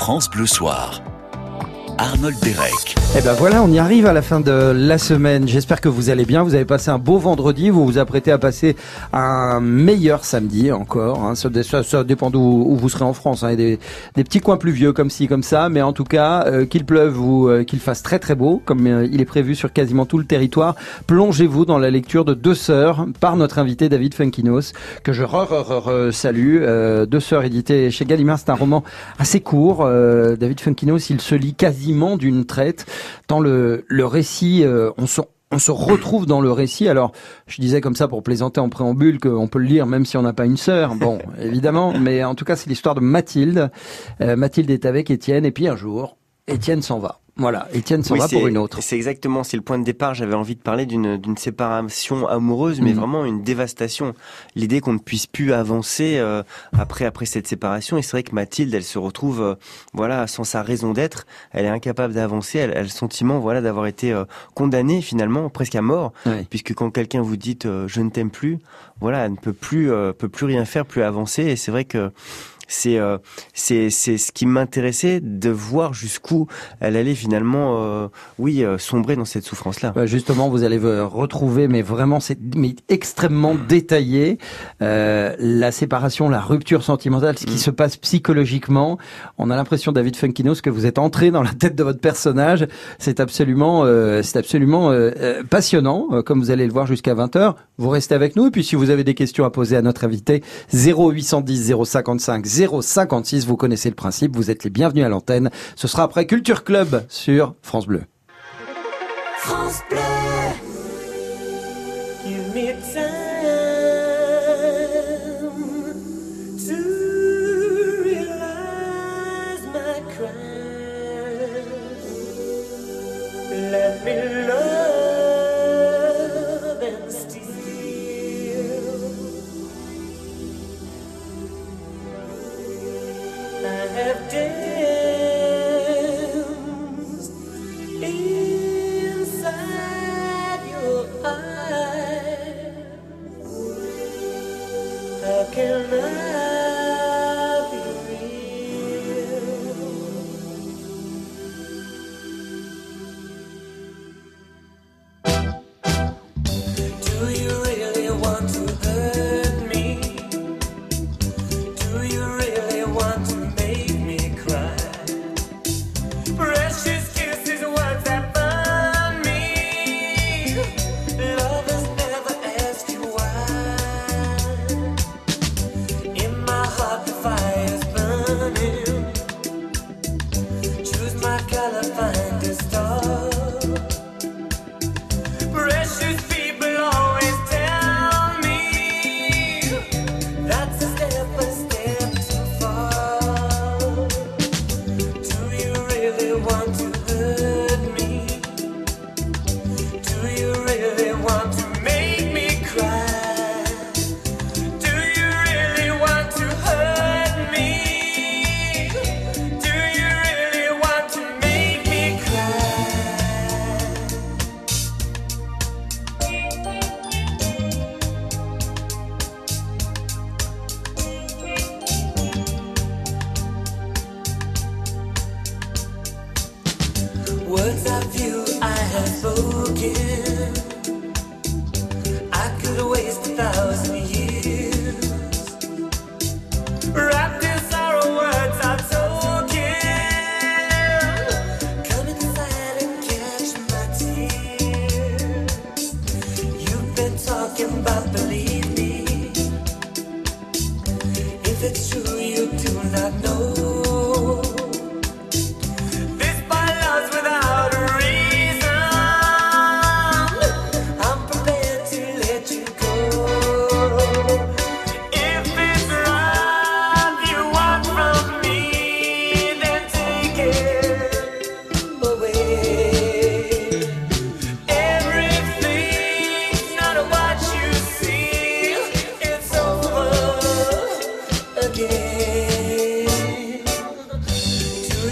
France 0.00 0.30
Bleu 0.30 0.46
Soir. 0.46 1.02
Arnold 2.00 2.38
Derek. 2.40 2.96
Eh 3.18 3.20
ben 3.20 3.34
voilà, 3.34 3.62
on 3.62 3.70
y 3.70 3.78
arrive 3.78 4.06
à 4.06 4.14
la 4.14 4.22
fin 4.22 4.40
de 4.40 4.72
la 4.74 4.96
semaine. 4.96 5.46
J'espère 5.46 5.82
que 5.82 5.88
vous 5.90 6.08
allez 6.08 6.24
bien. 6.24 6.42
Vous 6.44 6.54
avez 6.54 6.64
passé 6.64 6.90
un 6.90 6.98
beau 6.98 7.18
vendredi. 7.18 7.68
Vous 7.68 7.84
vous 7.84 7.98
apprêtez 7.98 8.32
à 8.32 8.38
passer 8.38 8.74
un 9.12 9.60
meilleur 9.60 10.24
samedi 10.24 10.72
encore. 10.72 11.22
Hein. 11.24 11.34
Ça, 11.34 11.50
dépend 12.04 12.30
d'où 12.30 12.74
vous 12.74 12.88
serez 12.88 13.04
en 13.04 13.12
France. 13.12 13.42
Hein. 13.42 13.54
Des, 13.54 13.78
petits 14.14 14.40
coins 14.40 14.56
pluvieux 14.56 14.94
comme 14.94 15.10
ci, 15.10 15.28
comme 15.28 15.42
ça. 15.42 15.68
Mais 15.68 15.82
en 15.82 15.92
tout 15.92 16.04
cas, 16.04 16.44
euh, 16.46 16.64
qu'il 16.64 16.86
pleuve 16.86 17.20
ou 17.20 17.50
euh, 17.50 17.64
qu'il 17.64 17.80
fasse 17.80 18.02
très 18.02 18.18
très 18.18 18.34
beau, 18.34 18.62
comme 18.64 18.86
euh, 18.86 19.06
il 19.10 19.20
est 19.20 19.26
prévu 19.26 19.54
sur 19.54 19.70
quasiment 19.70 20.06
tout 20.06 20.16
le 20.16 20.24
territoire, 20.24 20.76
plongez-vous 21.06 21.66
dans 21.66 21.78
la 21.78 21.90
lecture 21.90 22.24
de 22.24 22.32
Deux 22.32 22.54
Sœurs 22.54 23.06
par 23.18 23.36
notre 23.36 23.58
invité 23.58 23.90
David 23.90 24.14
Funkinos, 24.14 24.72
que 25.02 25.12
je 25.12 25.24
salue. 26.12 26.62
Deux 27.06 27.20
Sœurs 27.20 27.44
édité 27.44 27.90
chez 27.90 28.06
Gallimard. 28.06 28.38
C'est 28.38 28.50
un 28.50 28.54
roman 28.54 28.84
assez 29.18 29.40
court. 29.40 29.86
David 29.86 30.60
Funkinos, 30.60 31.10
il 31.10 31.20
se 31.20 31.34
lit 31.34 31.54
quasi 31.54 31.89
d'une 32.16 32.44
traite, 32.44 32.86
tant 33.26 33.40
le, 33.40 33.84
le 33.88 34.06
récit, 34.06 34.62
euh, 34.64 34.90
on 34.98 35.06
se 35.06 35.20
on 35.52 35.58
se 35.58 35.72
retrouve 35.72 36.26
dans 36.26 36.40
le 36.40 36.52
récit. 36.52 36.88
Alors, 36.88 37.12
je 37.48 37.60
disais 37.60 37.80
comme 37.80 37.96
ça 37.96 38.06
pour 38.06 38.22
plaisanter 38.22 38.60
en 38.60 38.68
préambule 38.68 39.18
qu'on 39.18 39.48
peut 39.48 39.58
le 39.58 39.64
lire 39.64 39.86
même 39.86 40.06
si 40.06 40.16
on 40.16 40.22
n'a 40.22 40.32
pas 40.32 40.46
une 40.46 40.56
sœur. 40.56 40.94
Bon, 40.94 41.18
évidemment, 41.40 41.92
mais 41.98 42.22
en 42.22 42.34
tout 42.34 42.44
cas, 42.44 42.56
c'est 42.56 42.70
l'histoire 42.70 42.94
de 42.94 43.00
Mathilde. 43.00 43.70
Euh, 44.20 44.36
Mathilde 44.36 44.70
est 44.70 44.86
avec 44.86 45.10
Étienne 45.10 45.44
et 45.44 45.50
puis 45.50 45.66
un 45.66 45.76
jour, 45.76 46.16
Étienne 46.46 46.82
s'en 46.82 46.98
va. 46.98 47.19
Voilà, 47.36 47.68
Étienne 47.72 48.02
s'en 48.02 48.16
va 48.16 48.28
pour 48.28 48.46
une 48.46 48.58
autre. 48.58 48.82
C'est 48.82 48.96
exactement, 48.96 49.44
c'est 49.44 49.56
le 49.56 49.62
point 49.62 49.78
de 49.78 49.84
départ. 49.84 50.14
J'avais 50.14 50.34
envie 50.34 50.56
de 50.56 50.60
parler 50.60 50.86
d'une 50.86 51.36
séparation 51.36 52.26
amoureuse, 52.28 52.80
mais 52.80 52.92
mm. 52.92 52.96
vraiment 52.96 53.24
une 53.24 53.42
dévastation. 53.42 54.14
L'idée 54.54 54.80
qu'on 54.80 54.92
ne 54.92 54.98
puisse 54.98 55.26
plus 55.26 55.52
avancer 55.52 56.18
euh, 56.18 56.42
après 56.76 57.04
après 57.04 57.26
cette 57.26 57.46
séparation. 57.46 57.96
Et 57.96 58.02
c'est 58.02 58.12
vrai 58.12 58.22
que 58.22 58.34
Mathilde, 58.34 58.74
elle 58.74 58.84
se 58.84 58.98
retrouve, 58.98 59.40
euh, 59.40 59.54
voilà, 59.92 60.26
sans 60.26 60.44
sa 60.44 60.62
raison 60.62 60.92
d'être. 60.92 61.26
Elle 61.52 61.64
est 61.64 61.70
incapable 61.70 62.14
d'avancer. 62.14 62.58
Elle, 62.58 62.76
a 62.76 62.82
le 62.82 62.88
sentiment, 62.88 63.38
voilà, 63.38 63.60
d'avoir 63.60 63.86
été 63.86 64.12
euh, 64.12 64.24
condamnée 64.54 65.00
finalement, 65.00 65.48
presque 65.48 65.74
à 65.74 65.82
mort, 65.82 66.12
puisque 66.50 66.74
quand 66.74 66.90
quelqu'un 66.90 67.22
vous 67.22 67.36
dit 67.36 67.58
je 67.62 68.00
ne 68.00 68.10
t'aime 68.10 68.30
plus, 68.30 68.58
voilà, 69.00 69.24
elle 69.24 69.32
ne 69.32 69.36
peut 69.36 69.52
plus 69.52 69.90
peut 70.18 70.28
plus 70.28 70.46
rien 70.46 70.64
faire, 70.64 70.84
plus 70.86 71.02
avancer. 71.02 71.42
Et 71.42 71.56
c'est 71.56 71.70
vrai 71.70 71.84
que 71.84 72.10
c'est 72.70 72.98
euh, 72.98 73.18
c'est 73.52 73.90
c'est 73.90 74.16
ce 74.16 74.32
qui 74.32 74.46
m'intéressait 74.46 75.20
de 75.20 75.50
voir 75.50 75.92
jusqu'où 75.92 76.46
elle 76.78 76.96
allait 76.96 77.14
finalement, 77.14 77.82
euh, 77.82 78.08
oui, 78.38 78.64
euh, 78.64 78.78
sombrer 78.78 79.16
dans 79.16 79.24
cette 79.24 79.44
souffrance-là. 79.44 79.90
Bah, 79.90 80.06
justement, 80.06 80.48
vous 80.48 80.62
allez 80.62 80.78
retrouver, 80.78 81.68
mais 81.68 81.82
vraiment, 81.82 82.20
c'est 82.20 82.38
mais 82.54 82.76
extrêmement 82.88 83.54
détaillé 83.68 84.38
la 84.80 85.72
séparation, 85.72 86.28
la 86.28 86.40
rupture 86.40 86.82
sentimentale, 86.82 87.38
ce 87.38 87.44
qui 87.44 87.54
mm. 87.54 87.58
se 87.58 87.70
passe 87.70 87.96
psychologiquement. 87.96 88.98
On 89.36 89.50
a 89.50 89.56
l'impression, 89.56 89.92
David 89.92 90.16
Funkinos, 90.16 90.60
que 90.62 90.70
vous 90.70 90.86
êtes 90.86 90.98
entré 90.98 91.30
dans 91.30 91.42
la 91.42 91.52
tête 91.52 91.74
de 91.74 91.82
votre 91.82 92.00
personnage. 92.00 92.66
C'est 92.98 93.20
absolument, 93.20 93.84
c'est 94.22 94.38
absolument 94.38 94.92
passionnant, 95.50 96.22
comme 96.24 96.40
vous 96.40 96.50
allez 96.50 96.66
le 96.66 96.72
voir 96.72 96.86
jusqu'à 96.86 97.14
20 97.14 97.36
h 97.36 97.54
Vous 97.78 97.88
restez 97.88 98.14
avec 98.14 98.36
nous, 98.36 98.46
et 98.46 98.50
puis 98.50 98.62
si 98.62 98.76
vous 98.76 98.90
avez 98.90 99.04
des 99.04 99.14
questions 99.14 99.44
à 99.44 99.50
poser 99.50 99.76
à 99.76 99.82
notre 99.82 100.04
invité, 100.04 100.42
0810 100.72 101.74
055 101.84 102.46
056. 102.66 103.46
Vous 103.46 103.56
connaissez 103.56 103.88
le 103.88 103.94
principe, 103.94 104.36
vous 104.36 104.50
êtes 104.50 104.64
les 104.64 104.70
bienvenus 104.70 105.04
à 105.04 105.08
l'antenne. 105.08 105.50
Ce 105.76 105.88
sera 105.88 106.02
après 106.02 106.26
Culture 106.26 106.64
Club 106.64 107.04
sur 107.08 107.54
France 107.62 107.86
Bleu. 107.86 108.02
France 109.38 109.80
Bleu. 109.90 110.39
love. 145.90 146.39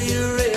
you're 0.02 0.47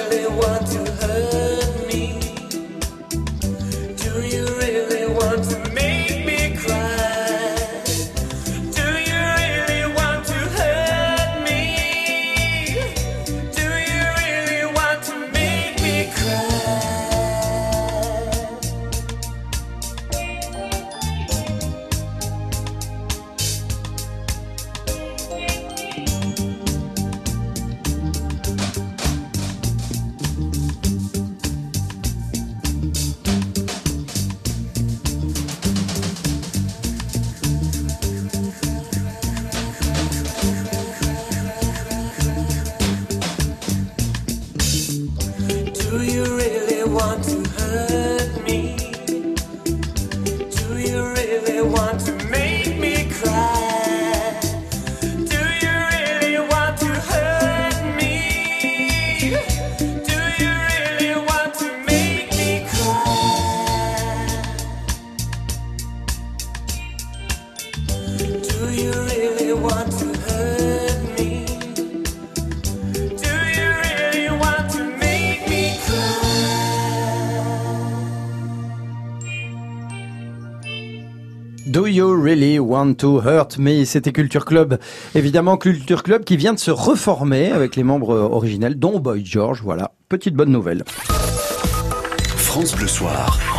You 82.02 82.20
Really 82.20 82.58
Want 82.58 82.96
to 82.96 83.22
Hurt 83.22 83.60
Me 83.60 83.86
C'était 83.86 84.12
Culture 84.12 84.46
Club. 84.46 84.80
Évidemment, 85.14 85.56
Culture 85.58 86.02
Club 86.02 86.24
qui 86.24 86.36
vient 86.36 86.54
de 86.54 86.58
se 86.58 86.72
reformer 86.72 87.52
avec 87.52 87.76
les 87.76 87.84
membres 87.84 88.16
originels, 88.16 88.80
dont 88.80 89.00
Boy 89.00 89.24
George. 89.24 89.62
Voilà, 89.62 89.92
petite 90.10 90.34
bonne 90.34 90.52
nouvelle. 90.52 90.84
France 92.38 92.76
Bleu 92.76 92.88
Soir. 92.88 93.51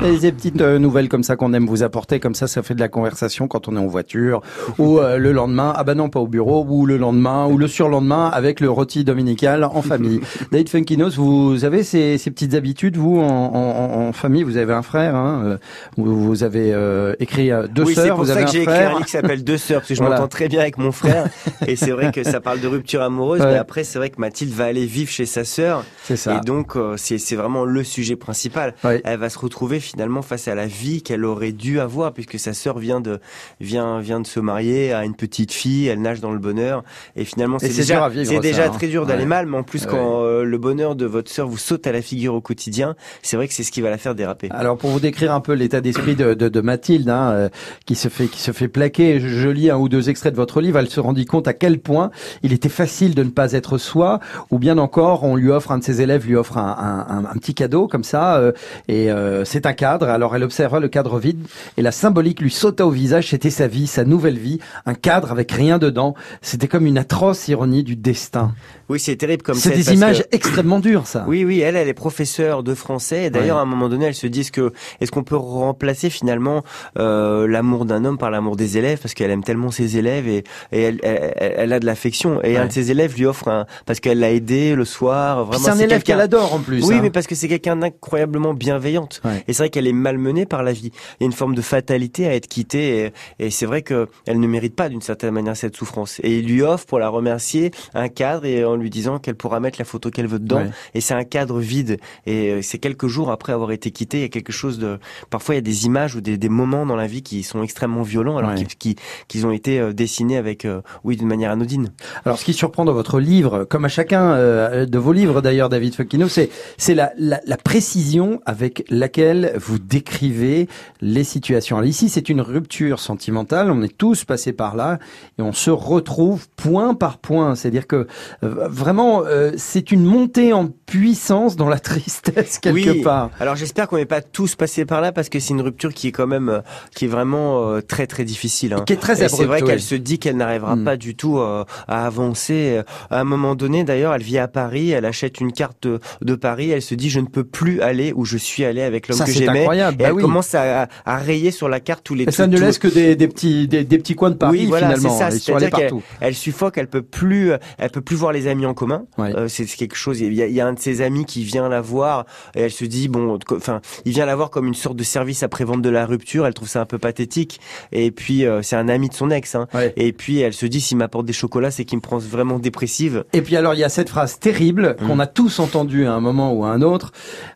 Des 0.00 0.32
petites 0.32 0.60
euh, 0.62 0.78
nouvelles 0.78 1.08
comme 1.08 1.22
ça 1.22 1.36
qu'on 1.36 1.52
aime 1.52 1.66
vous 1.66 1.82
apporter, 1.82 2.20
comme 2.20 2.34
ça, 2.34 2.46
ça 2.46 2.62
fait 2.62 2.74
de 2.74 2.80
la 2.80 2.88
conversation 2.88 3.48
quand 3.48 3.68
on 3.68 3.76
est 3.76 3.80
en 3.80 3.86
voiture, 3.86 4.40
ou 4.78 4.98
euh, 4.98 5.18
le 5.18 5.32
lendemain, 5.32 5.72
ah 5.76 5.84
bah 5.84 5.94
non, 5.94 6.08
pas 6.08 6.20
au 6.20 6.26
bureau, 6.26 6.64
ou 6.68 6.86
le 6.86 6.96
lendemain, 6.96 7.46
ou 7.46 7.58
le 7.58 7.68
surlendemain 7.68 8.28
avec 8.32 8.60
le 8.60 8.70
rôti 8.70 9.04
dominical 9.04 9.62
en 9.64 9.82
famille. 9.82 10.20
David 10.52 10.68
Funkinos, 10.70 11.10
vous 11.16 11.64
avez 11.64 11.82
ces, 11.82 12.16
ces 12.18 12.30
petites 12.30 12.54
habitudes, 12.54 12.96
vous, 12.96 13.18
en, 13.18 13.24
en, 13.26 14.08
en, 14.08 14.12
famille, 14.12 14.42
vous 14.42 14.56
avez 14.56 14.72
un 14.72 14.82
frère, 14.82 15.14
hein, 15.14 15.42
euh, 15.44 15.56
vous 15.98 16.42
avez 16.44 16.74
écrit 17.18 17.50
deux 17.70 17.84
oui, 17.84 17.94
sœurs, 17.94 18.04
c'est 18.04 18.10
pour 18.10 18.18
vous 18.20 18.26
ça 18.26 18.32
avez 18.36 18.44
que 18.46 18.50
j'ai 18.52 18.62
écrit 18.62 18.74
un 18.78 18.88
livre 18.90 19.04
qui 19.04 19.10
s'appelle 19.12 19.44
Deux 19.44 19.58
sœurs, 19.58 19.80
parce 19.80 19.88
que 19.88 19.94
je 19.94 20.00
Voilà. 20.00 20.16
m'entends 20.16 20.28
très 20.28 20.48
bien 20.48 20.60
avec 20.60 20.78
mon 20.78 20.92
frère, 20.92 21.26
et 21.66 21.76
c'est 21.76 21.90
vrai 21.90 22.10
que 22.12 22.24
ça 22.24 22.40
parle 22.40 22.60
de 22.60 22.66
rupture 22.68 23.02
amoureuse, 23.02 23.40
Ouais. 23.42 23.52
mais 23.52 23.58
après, 23.58 23.84
c'est 23.84 23.98
vrai 23.98 24.10
que 24.10 24.20
Mathilde 24.20 24.52
va 24.54 24.64
aller 24.64 24.86
vivre 24.86 25.10
chez 25.10 25.26
sa 25.26 25.44
sœur, 25.44 25.84
C'est 26.04 26.16
ça. 26.16 26.36
et 26.36 26.40
donc, 26.40 26.76
euh, 26.76 26.94
c'est 26.96 27.18
c'est 27.18 27.36
vraiment 27.36 27.64
le 27.64 27.84
sujet 27.84 28.16
principal. 28.16 28.74
Ouais. 28.84 29.00
Elle 29.04 29.18
va 29.18 29.28
se 29.28 29.38
retrouver 29.38 29.78
finalement 29.90 30.22
face 30.22 30.46
à 30.48 30.54
la 30.54 30.66
vie 30.66 31.02
qu'elle 31.02 31.24
aurait 31.24 31.52
dû 31.52 31.80
avoir 31.80 32.12
puisque 32.12 32.38
sa 32.38 32.52
sœur 32.52 32.78
vient 32.78 33.00
de 33.00 33.18
vient 33.60 34.00
vient 34.00 34.20
de 34.20 34.26
se 34.26 34.40
marier 34.40 34.92
à 34.92 35.04
une 35.04 35.14
petite 35.14 35.52
fille, 35.52 35.86
elle 35.88 36.00
nage 36.00 36.20
dans 36.20 36.30
le 36.32 36.38
bonheur 36.38 36.84
et 37.16 37.24
finalement 37.24 37.58
c'est 37.58 37.68
déjà 37.68 38.08
c'est 38.24 38.38
déjà 38.40 38.66
hein. 38.66 38.70
très 38.70 38.86
dur 38.88 39.06
d'aller 39.06 39.22
Ouais. 39.22 39.26
mal 39.26 39.46
mais 39.46 39.56
en 39.58 39.62
plus 39.62 39.82
Ouais. 39.84 39.90
quand 39.90 40.22
euh, 40.24 40.44
le 40.44 40.58
bonheur 40.58 40.94
de 40.96 41.06
votre 41.06 41.30
sœur 41.30 41.48
vous 41.48 41.58
saute 41.58 41.86
à 41.86 41.92
la 41.92 42.02
figure 42.02 42.34
au 42.34 42.40
quotidien, 42.40 42.94
c'est 43.22 43.36
vrai 43.36 43.48
que 43.48 43.54
c'est 43.54 43.62
ce 43.64 43.72
qui 43.72 43.80
va 43.80 43.90
la 43.90 43.98
faire 43.98 44.14
déraper. 44.14 44.48
Alors 44.50 44.76
pour 44.78 44.90
vous 44.90 45.00
décrire 45.00 45.32
un 45.34 45.40
peu 45.40 45.52
l'état 45.52 45.80
d'esprit 45.80 46.14
de, 46.14 46.34
de, 46.34 46.48
de 46.48 46.60
Mathilde, 46.60 47.08
hein, 47.08 47.30
euh, 47.32 47.48
qui 47.86 47.94
se 47.94 48.08
fait 48.08 48.26
qui 48.26 48.40
se 48.40 48.52
fait 48.52 48.68
plaquer, 48.68 49.20
je, 49.20 49.28
je 49.28 49.48
lis 49.48 49.70
un 49.70 49.76
ou 49.78 49.88
deux 49.88 50.08
extraits 50.08 50.32
de 50.32 50.36
votre 50.36 50.60
livre, 50.60 50.78
elle 50.78 50.88
se 50.88 51.00
rendit 51.00 51.26
compte 51.26 51.48
à 51.48 51.52
quel 51.54 51.78
point 51.80 52.10
il 52.42 52.52
était 52.52 52.68
facile 52.68 53.14
de 53.14 53.22
ne 53.24 53.30
pas 53.30 53.52
être 53.52 53.78
soi, 53.78 54.20
ou 54.50 54.58
bien 54.58 54.78
encore 54.78 55.24
on 55.24 55.36
lui 55.36 55.50
offre 55.50 55.72
un 55.72 55.78
de 55.78 55.84
ses 55.84 56.00
élèves 56.00 56.26
lui 56.26 56.36
offre 56.36 56.58
un, 56.58 57.06
un, 57.08 57.16
un- 57.16 57.24
un 57.24 57.34
petit 57.38 57.54
cadeau 57.54 57.88
comme 57.88 58.04
ça, 58.04 58.36
euh, 58.36 58.52
et 58.88 59.10
euh, 59.10 59.44
c'est 59.44 59.66
un 59.66 59.72
Alors 59.82 60.36
elle 60.36 60.44
observa 60.44 60.78
le 60.80 60.88
cadre 60.88 61.18
vide 61.18 61.46
et 61.76 61.82
la 61.82 61.92
symbolique 61.92 62.40
lui 62.40 62.50
sauta 62.50 62.86
au 62.86 62.90
visage. 62.90 63.28
C'était 63.28 63.50
sa 63.50 63.66
vie, 63.66 63.86
sa 63.86 64.04
nouvelle 64.04 64.38
vie, 64.38 64.58
un 64.86 64.94
cadre 64.94 65.32
avec 65.32 65.50
rien 65.52 65.78
dedans. 65.78 66.14
C'était 66.42 66.68
comme 66.68 66.86
une 66.86 66.98
atroce 66.98 67.48
ironie 67.48 67.82
du 67.82 67.96
destin. 67.96 68.52
Oui, 68.90 68.98
c'est 69.00 69.16
terrible 69.16 69.42
comme 69.42 69.54
C'est 69.54 69.70
des 69.70 69.92
images 69.94 70.22
que- 70.24 70.28
extrêmement 70.36 70.80
dures, 70.80 71.06
ça. 71.06 71.24
Oui, 71.28 71.44
oui, 71.44 71.60
elle, 71.60 71.76
elle 71.76 71.88
est 71.88 71.94
professeure 71.94 72.62
de 72.62 72.74
français. 72.74 73.24
Et 73.24 73.30
d'ailleurs, 73.30 73.56
Ouais. 73.56 73.60
à 73.60 73.62
un 73.62 73.66
moment 73.66 73.88
donné, 73.88 74.06
elle 74.06 74.14
se 74.14 74.26
dit 74.26 74.40
est-ce 74.40 74.50
que 74.52 74.72
est-ce 75.00 75.10
qu'on 75.12 75.22
peut 75.22 75.36
remplacer 75.36 76.10
finalement 76.10 76.64
euh, 76.98 77.46
l'amour 77.46 77.84
d'un 77.84 78.04
homme 78.04 78.18
par 78.18 78.30
l'amour 78.30 78.56
des 78.56 78.76
élèves? 78.78 78.98
Parce 79.00 79.14
qu'elle 79.14 79.30
aime 79.30 79.44
tellement 79.44 79.70
ses 79.70 79.96
élèves 79.96 80.26
et, 80.28 80.44
et 80.72 80.82
elle, 80.82 80.98
elle, 81.02 81.32
elle- 81.56 81.72
a 81.72 81.78
de 81.80 81.86
l'affection. 81.86 82.42
Et 82.42 82.50
Ouais. 82.54 82.56
un 82.56 82.66
de 82.66 82.72
ses 82.72 82.90
élèves 82.90 83.16
lui 83.16 83.26
offre 83.26 83.46
un 83.48 83.64
parce 83.86 84.00
qu'elle 84.00 84.18
l'a 84.18 84.32
aidé 84.32 84.74
le 84.74 84.84
soir. 84.84 85.44
Vraiment, 85.44 85.64
c'est 85.64 85.70
un 85.70 85.78
élève 85.78 86.02
qu'elle 86.02 86.20
adore 86.20 86.52
en 86.54 86.58
plus. 86.58 86.84
Oui, 86.84 86.96
hein. 86.96 87.00
mais 87.02 87.10
parce 87.10 87.28
que 87.28 87.36
c'est 87.36 87.46
quelqu'un 87.48 87.76
d'incroyablement 87.76 88.54
bienveillante. 88.54 89.20
Ouais. 89.24 89.44
Et 89.46 89.52
c'est 89.52 89.62
vrai 89.62 89.70
qu'elle 89.70 89.86
est 89.86 89.92
malmenée 89.92 90.46
par 90.46 90.64
la 90.64 90.72
vie. 90.72 90.90
Il 91.20 91.22
y 91.22 91.24
a 91.24 91.26
une 91.26 91.32
forme 91.32 91.54
de 91.54 91.62
fatalité 91.62 92.26
à 92.26 92.34
être 92.34 92.48
quittée. 92.48 93.12
Et, 93.38 93.46
et 93.46 93.50
c'est 93.50 93.66
vrai 93.66 93.82
que 93.82 94.08
elle 94.26 94.40
ne 94.40 94.46
mérite 94.48 94.74
pas 94.74 94.88
d'une 94.88 95.00
certaine 95.02 95.30
manière 95.30 95.56
cette 95.56 95.76
souffrance. 95.76 96.18
Et 96.24 96.38
il 96.38 96.46
lui 96.48 96.62
offre 96.62 96.86
pour 96.86 96.98
la 96.98 97.08
remercier 97.08 97.70
un 97.94 98.08
cadre 98.08 98.46
et 98.46 98.64
en 98.64 98.79
lui 98.80 98.90
disant 98.90 99.18
qu'elle 99.18 99.34
pourra 99.36 99.60
mettre 99.60 99.78
la 99.78 99.84
photo 99.84 100.10
qu'elle 100.10 100.26
veut 100.26 100.38
dedans. 100.38 100.58
Ouais. 100.62 100.70
Et 100.94 101.00
c'est 101.00 101.14
un 101.14 101.24
cadre 101.24 101.60
vide. 101.60 101.98
Et 102.26 102.50
euh, 102.50 102.62
c'est 102.62 102.78
quelques 102.78 103.06
jours 103.06 103.30
après 103.30 103.52
avoir 103.52 103.70
été 103.72 103.90
quitté. 103.90 104.18
Il 104.18 104.22
y 104.22 104.24
a 104.24 104.28
quelque 104.28 104.52
chose 104.52 104.78
de. 104.78 104.98
Parfois, 105.30 105.54
il 105.54 105.58
y 105.58 105.60
a 105.60 105.62
des 105.62 105.86
images 105.86 106.14
ou 106.16 106.20
des, 106.20 106.36
des 106.38 106.48
moments 106.48 106.86
dans 106.86 106.96
la 106.96 107.06
vie 107.06 107.22
qui 107.22 107.42
sont 107.42 107.62
extrêmement 107.62 108.02
violents, 108.02 108.36
alors 108.38 108.50
Ouais. 108.50 108.56
qu'ils 108.56 108.66
qui, 108.68 108.96
qu'ils 109.28 109.46
ont 109.46 109.52
été 109.52 109.78
euh, 109.78 109.92
dessinés 109.92 110.36
avec, 110.36 110.64
euh, 110.64 110.80
oui, 111.04 111.16
d'une 111.16 111.28
manière 111.28 111.50
anodine. 111.52 111.92
Alors, 112.24 112.38
ce 112.38 112.44
qui 112.44 112.52
surprend 112.52 112.84
dans 112.84 112.92
votre 112.92 113.20
livre, 113.20 113.64
comme 113.64 113.84
à 113.84 113.88
chacun 113.88 114.32
euh, 114.32 114.86
de 114.86 114.98
vos 114.98 115.12
livres 115.12 115.40
d'ailleurs, 115.42 115.68
David 115.68 115.94
Fokino, 115.94 116.28
c'est 116.28 116.50
c'est 116.78 116.94
la, 116.94 117.12
la, 117.18 117.40
la 117.44 117.56
précision 117.56 118.40
avec 118.46 118.84
laquelle 118.90 119.52
vous 119.56 119.78
décrivez 119.78 120.68
les 121.00 121.24
situations. 121.24 121.76
Alors 121.76 121.88
ici, 121.88 122.08
c'est 122.08 122.28
une 122.28 122.40
rupture 122.40 122.98
sentimentale. 122.98 123.70
On 123.70 123.82
est 123.82 123.96
tous 123.96 124.24
passés 124.24 124.52
par 124.52 124.74
là 124.76 124.98
et 125.38 125.42
on 125.42 125.52
se 125.52 125.70
retrouve 125.70 126.48
point 126.56 126.94
par 126.94 127.18
point. 127.18 127.54
C'est-à-dire 127.54 127.86
que 127.86 128.06
euh, 128.42 128.68
vraiment, 128.70 129.22
euh, 129.26 129.52
c'est 129.56 129.92
une 129.92 130.04
montée 130.04 130.52
en 130.52 130.68
puissance 130.68 131.56
dans 131.56 131.68
la 131.68 131.78
tristesse 131.90 132.58
quelque 132.58 132.90
oui. 132.90 133.02
part. 133.02 133.30
Alors 133.40 133.56
j'espère 133.56 133.88
qu'on 133.88 133.96
n'est 133.96 134.06
pas 134.06 134.20
tous 134.22 134.54
passés 134.54 134.84
par 134.84 135.00
là 135.00 135.12
parce 135.12 135.28
que 135.28 135.38
c'est 135.40 135.50
une 135.54 135.60
rupture 135.60 135.92
qui 135.94 136.08
est 136.08 136.12
quand 136.12 136.26
même 136.26 136.48
euh, 136.48 136.60
qui 136.94 137.04
est 137.04 137.08
vraiment 137.08 137.68
euh, 137.68 137.80
très 137.80 138.06
très 138.06 138.24
difficile. 138.24 138.72
hein. 138.72 138.82
Qui 138.86 138.94
est 138.94 138.96
très 138.96 139.16
c'est 139.16 139.44
vrai 139.44 139.60
oui. 139.62 139.68
qu'elle 139.68 139.80
se 139.82 139.94
dit 139.94 140.18
qu'elle 140.18 140.36
n'arrivera 140.36 140.76
Mm. 140.76 140.84
pas 140.84 140.96
du 140.96 141.14
tout 141.16 141.38
euh, 141.38 141.64
à 141.88 142.06
avancer. 142.06 142.80
À 143.10 143.20
un 143.20 143.24
moment 143.24 143.54
donné, 143.54 143.82
d'ailleurs, 143.84 144.14
elle 144.14 144.22
vit 144.22 144.38
à 144.38 144.48
Paris, 144.48 144.90
elle 144.90 145.04
achète 145.04 145.40
une 145.40 145.52
carte 145.52 145.82
de, 145.86 145.98
de 146.22 146.34
Paris, 146.34 146.70
elle 146.70 146.82
se 146.82 146.94
dit 146.94 147.10
je 147.10 147.20
ne 147.20 147.26
peux 147.26 147.44
plus 147.44 147.80
aller 147.82 148.12
où 148.14 148.24
je 148.24 148.36
suis 148.36 148.64
allé 148.64 148.82
avec 148.82 149.08
l'homme 149.08 149.18
Ça, 149.18 149.24
que 149.24 149.32
c'est 149.32 149.38
j'aimais. 149.40 149.60
incroyable. 149.60 149.96
Et 150.00 150.04
Bah 150.04 150.08
elle 150.10 150.14
oui. 150.14 150.22
commence 150.22 150.54
à, 150.54 150.88
à 151.04 151.16
rayer 151.18 151.50
sur 151.50 151.68
la 151.68 151.80
carte 151.80 152.04
tous 152.04 152.14
les 152.14 152.24
Et 152.24 152.30
ça 152.30 152.46
ne 152.46 152.58
laisse 152.58 152.78
que 152.78 152.88
des, 152.88 153.16
des 153.16 153.28
petits 153.28 153.66
des, 153.68 153.84
des 153.84 153.98
petits 153.98 154.14
coins 154.14 154.30
de 154.30 154.36
Paris 154.36 154.60
Oui, 154.60 154.66
voilà, 154.66 154.88
finalement. 154.94 155.10
c'est 155.18 155.30
ça. 155.30 155.30
Sont 155.30 155.56
allés 155.56 155.66
C'est-à-dire 155.66 155.88
partout. 155.88 156.02
elle 156.20 156.34
suffoque, 156.34 156.78
elle 156.78 156.88
peut 156.88 157.02
plus, 157.02 157.52
elle 157.78 157.90
peut 157.90 158.00
plus 158.00 158.16
voir 158.16 158.32
les 158.32 158.46
amis 158.46 158.59
en 158.66 158.74
commun. 158.74 159.04
Ouais. 159.18 159.34
Euh, 159.36 159.48
c'est 159.48 159.64
quelque 159.66 159.96
chose. 159.96 160.20
Il 160.20 160.32
y, 160.34 160.42
a, 160.42 160.46
il 160.46 160.54
y 160.54 160.60
a 160.60 160.66
un 160.66 160.72
de 160.72 160.78
ses 160.78 161.00
amis 161.02 161.24
qui 161.24 161.42
vient 161.44 161.68
la 161.68 161.80
voir 161.80 162.26
et 162.54 162.60
elle 162.62 162.70
se 162.70 162.84
dit 162.84 163.08
bon, 163.08 163.38
enfin, 163.52 163.80
il 164.04 164.12
vient 164.12 164.26
la 164.26 164.36
voir 164.36 164.50
comme 164.50 164.66
une 164.66 164.74
sorte 164.74 164.96
de 164.96 165.02
service 165.04 165.42
après 165.42 165.64
vente 165.64 165.82
de 165.82 165.90
la 165.90 166.06
rupture. 166.06 166.46
Elle 166.46 166.54
trouve 166.54 166.68
ça 166.68 166.80
un 166.80 166.86
peu 166.86 166.98
pathétique. 166.98 167.60
Et 167.92 168.10
puis 168.10 168.44
euh, 168.46 168.62
c'est 168.62 168.76
un 168.76 168.88
ami 168.88 169.08
de 169.08 169.14
son 169.14 169.30
ex. 169.30 169.54
Hein. 169.54 169.66
Ouais. 169.74 169.92
Et 169.96 170.12
puis 170.12 170.40
elle 170.40 170.52
se 170.54 170.66
dit 170.66 170.80
s'il 170.80 170.96
m'apporte 170.96 171.26
des 171.26 171.32
chocolats, 171.32 171.70
c'est 171.70 171.84
qu'il 171.84 171.96
me 171.98 172.02
prend 172.02 172.18
vraiment 172.18 172.58
dépressive. 172.58 173.24
Et 173.32 173.42
puis 173.42 173.56
alors 173.56 173.74
il 173.74 173.80
y 173.80 173.84
a 173.84 173.88
cette 173.88 174.08
phrase 174.08 174.38
terrible 174.38 174.96
Mm. 175.00 175.06
qu'on 175.06 175.18
a 175.18 175.26
tous 175.26 175.58
entendue 175.58 176.06
à 176.06 176.12
un 176.12 176.20
moment 176.20 176.52
ou 176.52 176.64
à 176.64 176.70
un 176.70 176.82
autre, 176.82 177.12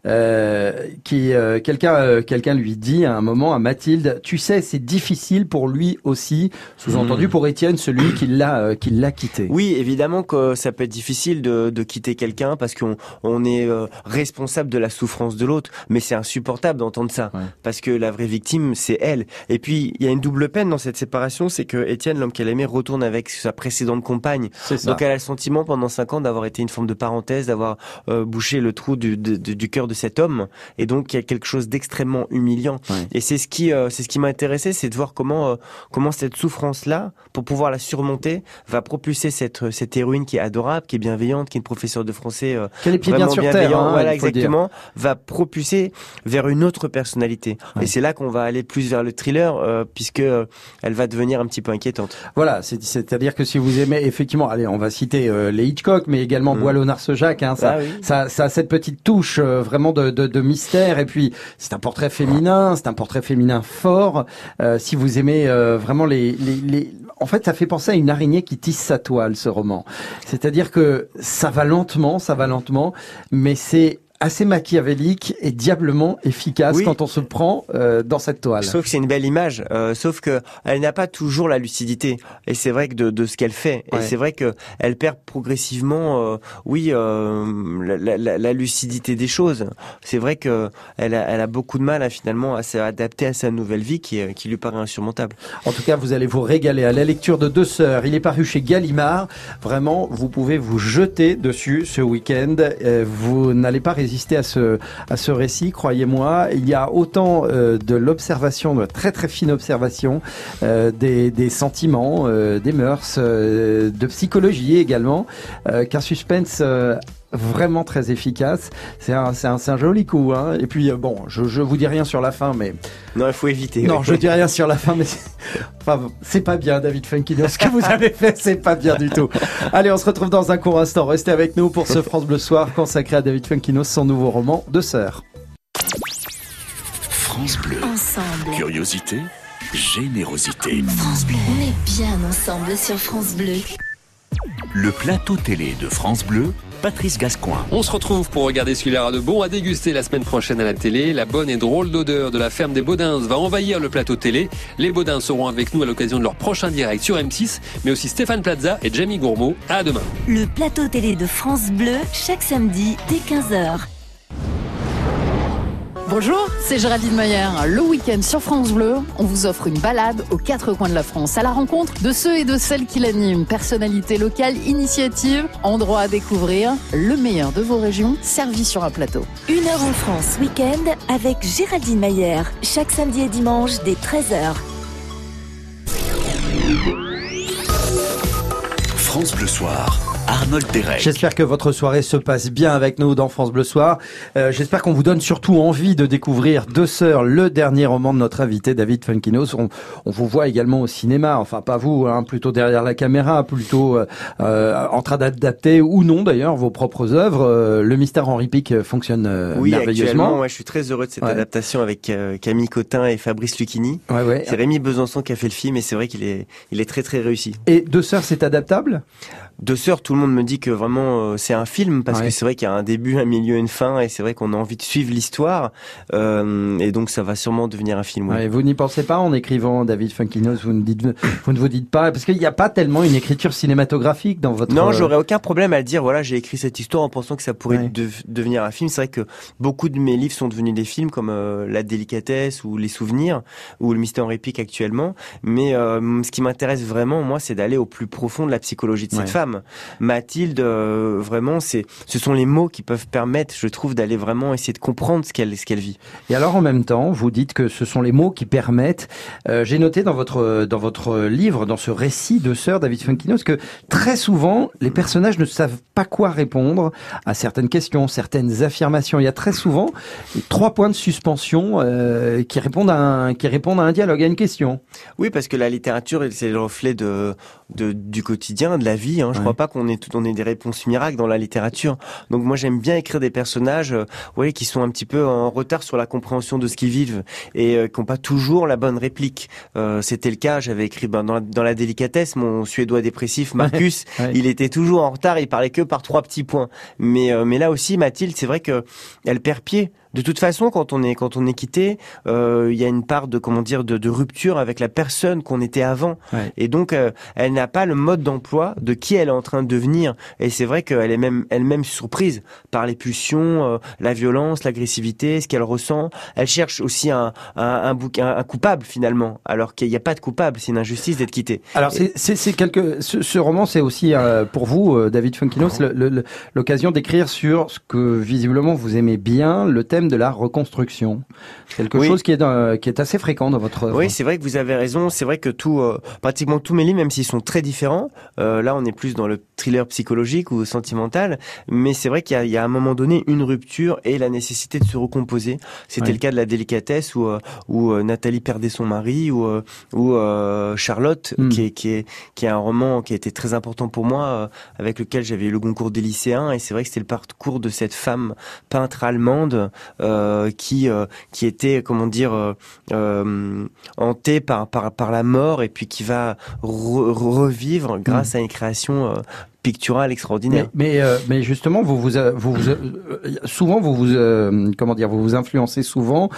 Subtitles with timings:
[0.06, 0.72] euh,
[1.04, 1.32] qui
[1.62, 5.98] quelqu'un quelqu'un lui dit à un moment à Mathilde, tu sais c'est difficile pour lui
[6.04, 7.30] aussi, sous-entendu Mm.
[7.30, 9.46] pour Étienne celui qui l'a qui l'a quitté.
[9.50, 13.66] Oui, évidemment que ça peut être difficile de, de quitter quelqu'un parce qu'on on est
[13.66, 17.40] euh, responsable de la souffrance de l'autre, mais c'est insupportable d'entendre ça Ouais.
[17.62, 19.26] parce que la vraie victime c'est elle.
[19.48, 22.32] Et puis il y a une double peine dans cette séparation, c'est que Étienne, l'homme
[22.32, 24.50] qu'elle aimait, retourne avec sa précédente compagne.
[24.84, 27.76] Donc elle a le sentiment pendant cinq ans d'avoir été une forme de parenthèse, d'avoir
[28.08, 30.46] euh, bouché le trou du, du cœur de cet homme.
[30.78, 32.76] Et donc il y a quelque chose d'extrêmement humiliant.
[32.90, 33.08] Ouais.
[33.12, 35.56] Et c'est ce qui, euh, c'est ce qui m'a intéressé, c'est de voir comment,
[35.90, 40.73] comment cette souffrance-là, pour pouvoir la surmonter, va propulser cette, cette héroïne qui est adorable,
[40.80, 43.32] qui est bienveillante, qui est une professeure de français euh, Quel est pied bien vraiment
[43.32, 45.92] sur terre, bienveillant, hein, voilà exactement, va propulser
[46.26, 47.58] vers une autre personnalité.
[47.76, 47.84] Ouais.
[47.84, 50.46] Et c'est là qu'on va aller plus vers le thriller, euh, puisque euh,
[50.82, 52.16] elle va devenir un petit peu inquiétante.
[52.36, 56.04] Voilà, c'est- c'est-à-dire que si vous aimez effectivement, allez, on va citer euh, les Hitchcock,
[56.06, 56.60] mais également Mm.
[56.60, 57.86] Boileau-Narcejac, hein, ça, Ah oui.
[58.02, 60.98] ça, ça a cette petite touche euh, vraiment de, de, de mystère.
[60.98, 64.26] Et puis, c'est un portrait féminin, c'est un portrait féminin fort.
[64.62, 66.90] Euh, si vous aimez euh, vraiment les, les, les,
[67.24, 69.86] en fait, ça fait penser à une araignée qui tisse sa toile, ce roman.
[70.26, 72.92] C'est-à-dire que ça va lentement, ça va lentement,
[73.30, 78.64] mais c'est assez machiavélique et diablement efficace quand on se prend euh, dans cette toile.
[78.64, 82.16] Sauf que c'est une belle image, euh, sauf que elle n'a pas toujours la lucidité.
[82.46, 85.16] Et c'est vrai que de, de ce qu'elle fait, et c'est vrai que elle perd
[85.26, 89.66] progressivement, euh, oui, la, la, la, lucidité des choses.
[90.00, 93.34] C'est vrai que elle a, elle a beaucoup de mal à finalement à s'adapter à
[93.34, 95.36] sa nouvelle vie qui, qui lui paraît insurmontable.
[95.66, 98.06] En tout cas, vous allez vous régaler à la lecture de Deux Sœurs.
[98.06, 99.28] Il est paru chez Gallimard.
[99.60, 102.56] Vraiment, vous pouvez vous jeter dessus ce week-end.
[103.04, 104.78] Vous n'allez pas résister à ce,
[105.10, 106.48] à ce récit, croyez-moi.
[106.52, 110.22] Il y a autant euh, de l'observation, de très très fine observation,
[110.62, 115.26] euh, des, des, sentiments, euh, des mœurs, de psychologie également,
[115.90, 116.62] qu'un suspense
[117.34, 118.70] vraiment très efficace.
[118.98, 120.32] C'est un, c'est un, un, joli coup.
[120.34, 120.56] Hein.
[120.60, 122.74] Et puis bon, je, je vous dis rien sur la fin, mais
[123.16, 123.82] non, il faut éviter.
[123.82, 125.20] Non, je dis rien sur la fin, mais c'est,
[125.80, 127.46] enfin, c'est pas bien, David Funkino.
[127.48, 129.28] Ce que vous avez fait, c'est pas bien du tout.
[129.72, 131.06] Allez, on se retrouve dans un court instant.
[131.06, 134.64] Restez avec nous pour ce France Bleu Soir consacré à David Funkino, son nouveau roman
[134.68, 135.22] de sœur.
[137.10, 137.78] France Bleu.
[137.82, 138.56] Ensemble.
[138.56, 139.20] Curiosité,
[139.72, 140.84] générosité.
[140.96, 141.36] France Bleu.
[141.48, 143.56] On est bien ensemble sur France Bleu.
[144.72, 146.52] Le plateau télé de France Bleu
[146.84, 147.64] Patrice Gascoin.
[147.70, 150.22] On se retrouve pour regarder ce qu'il y aura de bon à déguster la semaine
[150.22, 151.14] prochaine à la télé.
[151.14, 154.50] La bonne et drôle d'odeur de la ferme des Baudins va envahir le plateau télé.
[154.76, 158.08] Les Baudins seront avec nous à l'occasion de leur prochain direct sur M6, mais aussi
[158.08, 159.56] Stéphane Plaza et Jamie Gourmaud.
[159.70, 160.02] À demain.
[160.28, 163.93] Le plateau télé de France Bleu, chaque samedi dès 15h.
[166.16, 167.48] Bonjour, c'est Géraldine Mayer.
[167.66, 171.02] Le week-end sur France Bleu, on vous offre une balade aux quatre coins de la
[171.02, 173.44] France à la rencontre de ceux et de celles qui l'animent.
[173.44, 179.26] Personnalités locales, initiatives, endroits à découvrir, le meilleur de vos régions servi sur un plateau.
[179.48, 182.42] Une heure en France, week-end avec Géraldine Mayer.
[182.62, 184.54] Chaque samedi et dimanche dès 13h.
[188.98, 190.13] France Bleu Soir.
[190.26, 191.00] Arnold Derek.
[191.00, 193.98] J'espère que votre soirée se passe bien avec nous dans France Bleu Soir.
[194.36, 198.18] Euh, J'espère qu'on vous donne surtout envie de découvrir Deux Sœurs, le dernier roman de
[198.18, 199.54] notre invité David Funkinos.
[199.54, 199.68] On,
[200.06, 203.98] on vous voit également au cinéma, enfin pas vous, hein, plutôt derrière la caméra, plutôt
[203.98, 204.06] euh,
[204.40, 207.42] euh en train d'adapter ou non d'ailleurs vos propres œuvres.
[207.42, 210.40] Euh, le mystère Henri Pic fonctionne euh, oui, merveilleusement.
[210.40, 214.00] Oui, je suis très heureux de cette adaptation avec Camille Cotin et Fabrice Lucchini.
[214.10, 214.44] Ouais, ouais.
[214.48, 216.88] C'est Rémi Besançon qui a fait le film et c'est vrai qu'il est, il est
[216.88, 217.54] très très réussi.
[217.66, 219.02] Et Deux Sœurs, c'est adaptable?
[219.62, 222.30] Deux sœurs, tout le monde me dit que vraiment euh, c'est un film parce que
[222.30, 224.52] c'est vrai qu'il y a un début, un milieu, une fin et c'est vrai qu'on
[224.52, 225.72] a envie de suivre l'histoire
[226.12, 228.28] euh, et donc ça va sûrement devenir un film.
[228.28, 228.48] Ouais.
[228.48, 231.06] vous n'y pensez pas en écrivant David Funkinos, vous ne dites,
[231.44, 234.52] vous ne vous dites pas parce qu'il n'y a pas tellement une écriture cinématographique dans
[234.52, 234.74] votre.
[234.74, 237.54] Non, j'aurais aucun problème à dire voilà j'ai écrit cette histoire en pensant que ça
[237.54, 237.90] pourrait
[238.26, 238.88] devenir un film.
[238.88, 239.26] C'est vrai que
[239.60, 243.42] beaucoup de mes livres sont devenus des films comme euh, La délicatesse ou Les souvenirs
[243.78, 245.14] ou Le mystère en répique actuellement.
[245.42, 249.06] Mais euh, ce qui m'intéresse vraiment moi c'est d'aller au plus profond de la psychologie
[249.06, 249.43] de cette femme
[250.00, 254.54] Mathilde, euh, vraiment, c'est, ce sont les mots qui peuvent permettre, je trouve, d'aller vraiment
[254.54, 255.98] essayer de comprendre ce qu'elle, ce qu'elle vit.
[256.30, 259.08] Et alors, en même temps, vous dites que ce sont les mots qui permettent.
[259.48, 263.44] Euh, j'ai noté dans votre dans votre livre, dans ce récit de sœur David Funkinos,
[263.44, 263.58] que
[263.88, 266.92] très souvent, les personnages ne savent pas quoi répondre
[267.26, 269.20] à certaines questions, certaines affirmations.
[269.20, 269.90] Il y a très souvent
[270.48, 274.26] trois points de suspension euh, qui répondent à un qui répondent à un dialogue, à
[274.26, 274.80] une question.
[275.18, 277.34] Oui, parce que la littérature, c'est le reflet de,
[277.74, 279.22] de du quotidien, de la vie.
[279.22, 279.32] Hein.
[279.34, 281.96] Je crois pas qu'on ait tout, on ait des réponses miracles dans la littérature.
[282.30, 285.82] Donc moi j'aime bien écrire des personnages, euh, qui sont un petit peu en retard
[285.82, 288.98] sur la compréhension de ce qu'ils vivent et euh, qui n'ont pas toujours la bonne
[288.98, 289.48] réplique.
[289.76, 290.60] Euh, C'était le cas.
[290.60, 294.04] J'avais écrit ben, dans, la, dans, la, délicatesse mon suédois dépressif Marcus.
[294.34, 295.38] il était toujours en retard.
[295.38, 296.68] Il parlait que par trois petits points.
[296.98, 298.84] Mais euh, mais là aussi Mathilde, c'est vrai que
[299.24, 302.78] elle perd pied de toute façon, quand on est quand on est quitté, euh, il
[302.78, 305.82] y a une part de comment dire de, de rupture avec la personne qu'on était
[305.82, 306.18] avant,
[306.56, 309.62] et donc euh, elle n'a pas le mode d'emploi de qui elle est en train
[309.62, 310.14] de devenir.
[310.38, 315.40] Et c'est vrai qu'elle est même elle-même surprise par les pulsions, euh, la violence, l'agressivité,
[315.40, 316.10] ce qu'elle ressent.
[316.36, 320.14] Elle cherche aussi un un, un, bouquin, un coupable finalement, alors qu'il n'y a pas
[320.14, 320.60] de coupable.
[320.60, 321.60] C'est une injustice d'être quitté.
[321.74, 325.80] Alors c'est quelque ce, ce, roman, c'est aussi euh, pour vous, David Funkinos,
[326.54, 331.22] l'occasion d'écrire sur ce que visiblement vous aimez bien, le thème de la reconstruction.
[331.76, 333.98] Quelque chose qui est, qui est assez fréquent dans votre œuvre.
[333.98, 335.10] Oui, c'est vrai que vous avez raison.
[335.10, 338.62] C'est vrai que tout, euh, pratiquement tous mes livres, même s'ils sont très différents, euh,
[338.62, 342.50] là on est plus dans le thriller psychologique ou sentimental, mais c'est vrai qu'il y,
[342.50, 345.58] y, a à un moment donné une rupture et la nécessité de se recomposer.
[345.88, 349.46] C'était le cas de la délicatesse où, euh, où Nathalie perdait son mari ou,
[349.92, 350.16] ou
[350.76, 351.48] Charlotte, hmm.
[351.48, 354.50] qui, est, qui, est, qui est un roman qui a été très important pour moi,
[354.78, 357.60] avec lequel j'avais eu le concours des lycéens, et c'est vrai que c'était le parcours
[357.60, 358.34] de cette femme
[358.68, 362.54] peintre allemande qui euh, qui était comment dire
[362.92, 368.36] euh, hanté par, par par la mort et puis qui va revivre grâce mm.
[368.36, 369.22] à une création
[369.62, 370.68] pictural extraordinaire.
[370.74, 372.74] Mais, mais, mais justement, vous vous, vous, vous
[373.44, 376.28] souvent vous vous comment dire, vous vous influencez souvent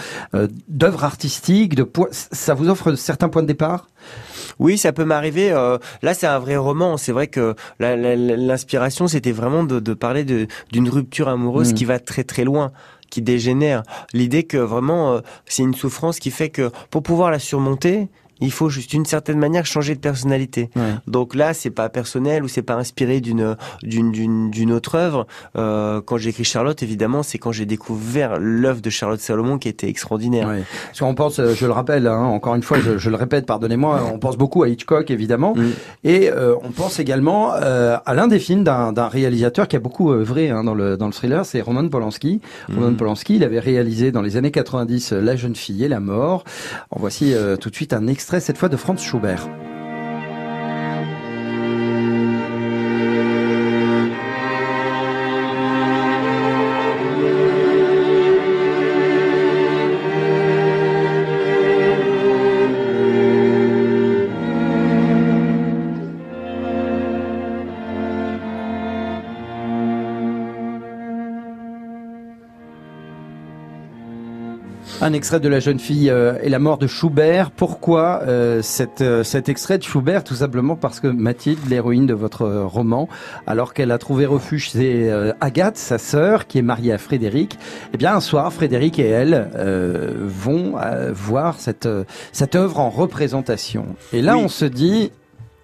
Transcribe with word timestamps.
d'œuvres 0.67 1.03
artistiques, 1.03 1.75
de 1.75 1.89
ça 2.11 2.53
vous 2.53 2.69
offre 2.69 2.93
certains 2.95 3.29
points 3.29 3.43
de 3.43 3.47
départ? 3.47 3.87
Oui, 4.59 4.77
ça 4.77 4.91
peut 4.91 5.05
m'arriver. 5.05 5.51
Euh, 5.51 5.77
là, 6.01 6.13
c'est 6.13 6.27
un 6.27 6.39
vrai 6.39 6.57
roman. 6.57 6.97
C'est 6.97 7.11
vrai 7.11 7.27
que 7.27 7.55
l'inspiration, 7.79 9.07
c'était 9.07 9.31
vraiment 9.31 9.63
de, 9.63 9.93
parler 9.93 10.23
d'une 10.23 10.89
rupture 10.89 11.27
amoureuse 11.27 11.71
mm. 11.71 11.75
qui 11.75 11.85
va 11.85 11.99
très 11.99 12.23
très 12.23 12.43
loin 12.43 12.71
qui 13.09 13.21
dégénère. 13.21 13.83
L'idée 14.13 14.43
que 14.43 14.57
vraiment 14.57 15.13
euh, 15.13 15.19
c'est 15.45 15.63
une 15.63 15.75
souffrance 15.75 16.19
qui 16.19 16.31
fait 16.31 16.49
que 16.49 16.71
pour 16.91 17.03
pouvoir 17.03 17.31
la 17.31 17.39
surmonter, 17.39 18.07
il 18.41 18.51
faut 18.51 18.69
juste 18.69 18.91
d'une 18.91 19.05
certaine 19.05 19.39
manière 19.39 19.65
changer 19.65 19.95
de 19.95 19.99
personnalité. 19.99 20.69
Donc 21.07 21.35
là, 21.35 21.53
c'est 21.53 21.69
pas 21.69 21.89
personnel 21.89 22.43
ou 22.43 22.47
c'est 22.47 22.61
pas 22.61 22.75
inspiré 22.75 23.21
d'une 23.21 23.55
d'une 23.83 24.51
d'une 24.51 24.71
autre 24.71 24.95
œuvre. 24.95 25.27
Euh, 25.55 26.01
quand 26.01 26.17
j'ai 26.17 26.29
écrit 26.29 26.43
Charlotte, 26.43 26.81
évidemment, 26.83 27.23
c'est 27.23 27.37
quand 27.37 27.51
j'ai 27.51 27.65
découvert 27.65 28.37
l'œuvre 28.39 28.81
de 28.81 28.89
Charlotte 28.89 29.19
Salomon 29.19 29.57
qui 29.57 29.69
était 29.69 29.87
extraordinaire. 29.87 30.47
Ouais. 30.47 30.63
Parce 30.87 30.99
qu'on 30.99 31.15
pense, 31.15 31.41
je 31.41 31.65
le 31.65 31.71
rappelle, 31.71 32.07
hein, 32.07 32.17
encore 32.17 32.55
une 32.55 32.63
fois, 32.63 32.79
je, 32.79 32.97
je 32.97 33.09
le 33.09 33.15
répète, 33.15 33.45
pardonnez-moi, 33.45 34.09
on 34.13 34.19
pense 34.19 34.37
beaucoup 34.37 34.63
à 34.63 34.69
Hitchcock 34.69 35.11
évidemment, 35.11 35.55
mm. 35.55 35.65
et 36.03 36.29
euh, 36.31 36.55
on 36.63 36.71
pense 36.71 36.99
également 36.99 37.53
euh, 37.55 37.97
à 38.05 38.13
l'un 38.13 38.27
des 38.27 38.39
films 38.39 38.63
d'un 38.63 39.07
réalisateur 39.07 39.67
qui 39.67 39.75
a 39.75 39.79
beaucoup 39.79 40.11
œuvré 40.11 40.49
hein, 40.49 40.63
dans 40.63 40.75
le 40.75 40.97
dans 40.97 41.07
le 41.07 41.13
thriller, 41.13 41.45
c'est 41.45 41.61
Roman 41.61 41.87
Polanski. 41.87 42.41
Mm. 42.69 42.75
Roman 42.75 42.93
Polanski, 42.95 43.35
il 43.35 43.43
avait 43.43 43.59
réalisé 43.59 44.11
dans 44.11 44.21
les 44.21 44.37
années 44.37 44.51
90 44.51 45.13
La 45.13 45.35
jeune 45.35 45.55
fille 45.55 45.83
et 45.83 45.87
la 45.87 45.99
mort. 45.99 46.43
En 46.91 46.99
voici 46.99 47.33
euh, 47.33 47.55
tout 47.57 47.69
de 47.69 47.75
suite 47.75 47.93
un 47.93 48.07
extrait 48.07 48.26
cette 48.29 48.57
fois 48.57 48.67
de 48.67 48.75
Franz 48.75 49.01
Schubert. 49.01 49.47
Un 75.07 75.13
extrait 75.13 75.39
de 75.39 75.47
La 75.47 75.61
jeune 75.61 75.79
fille 75.79 76.09
euh, 76.09 76.37
et 76.43 76.49
la 76.49 76.59
mort 76.59 76.77
de 76.77 76.85
Schubert. 76.85 77.49
Pourquoi 77.51 78.23
euh, 78.27 78.61
cette, 78.61 78.99
euh, 78.99 79.23
cet 79.23 79.47
extrait 79.47 79.77
de 79.77 79.83
Schubert? 79.83 80.25
Tout 80.25 80.35
simplement 80.35 80.75
parce 80.75 80.99
que 80.99 81.07
Mathilde, 81.07 81.61
l'héroïne 81.69 82.05
de 82.05 82.13
votre 82.13 82.45
roman, 82.45 83.07
alors 83.45 83.73
qu'elle 83.73 83.91
a 83.91 83.99
trouvé 83.99 84.25
refuge 84.25 84.71
chez 84.71 85.09
Agathe, 85.39 85.77
sa 85.77 85.97
sœur, 85.97 86.45
qui 86.45 86.57
est 86.57 86.61
mariée 86.61 86.91
à 86.91 86.97
Frédéric, 86.97 87.57
eh 87.93 87.97
bien 87.97 88.15
un 88.15 88.19
soir, 88.19 88.51
Frédéric 88.51 88.99
et 88.99 89.07
elle 89.07 89.49
vont 90.25 90.75
voir 91.13 91.57
cette, 91.57 91.87
cette 92.33 92.55
œuvre 92.55 92.79
en 92.79 92.89
représentation. 92.89 93.85
Et 94.11 94.21
là, 94.21 94.35
on 94.35 94.49
se 94.49 94.65
dit, 94.65 95.13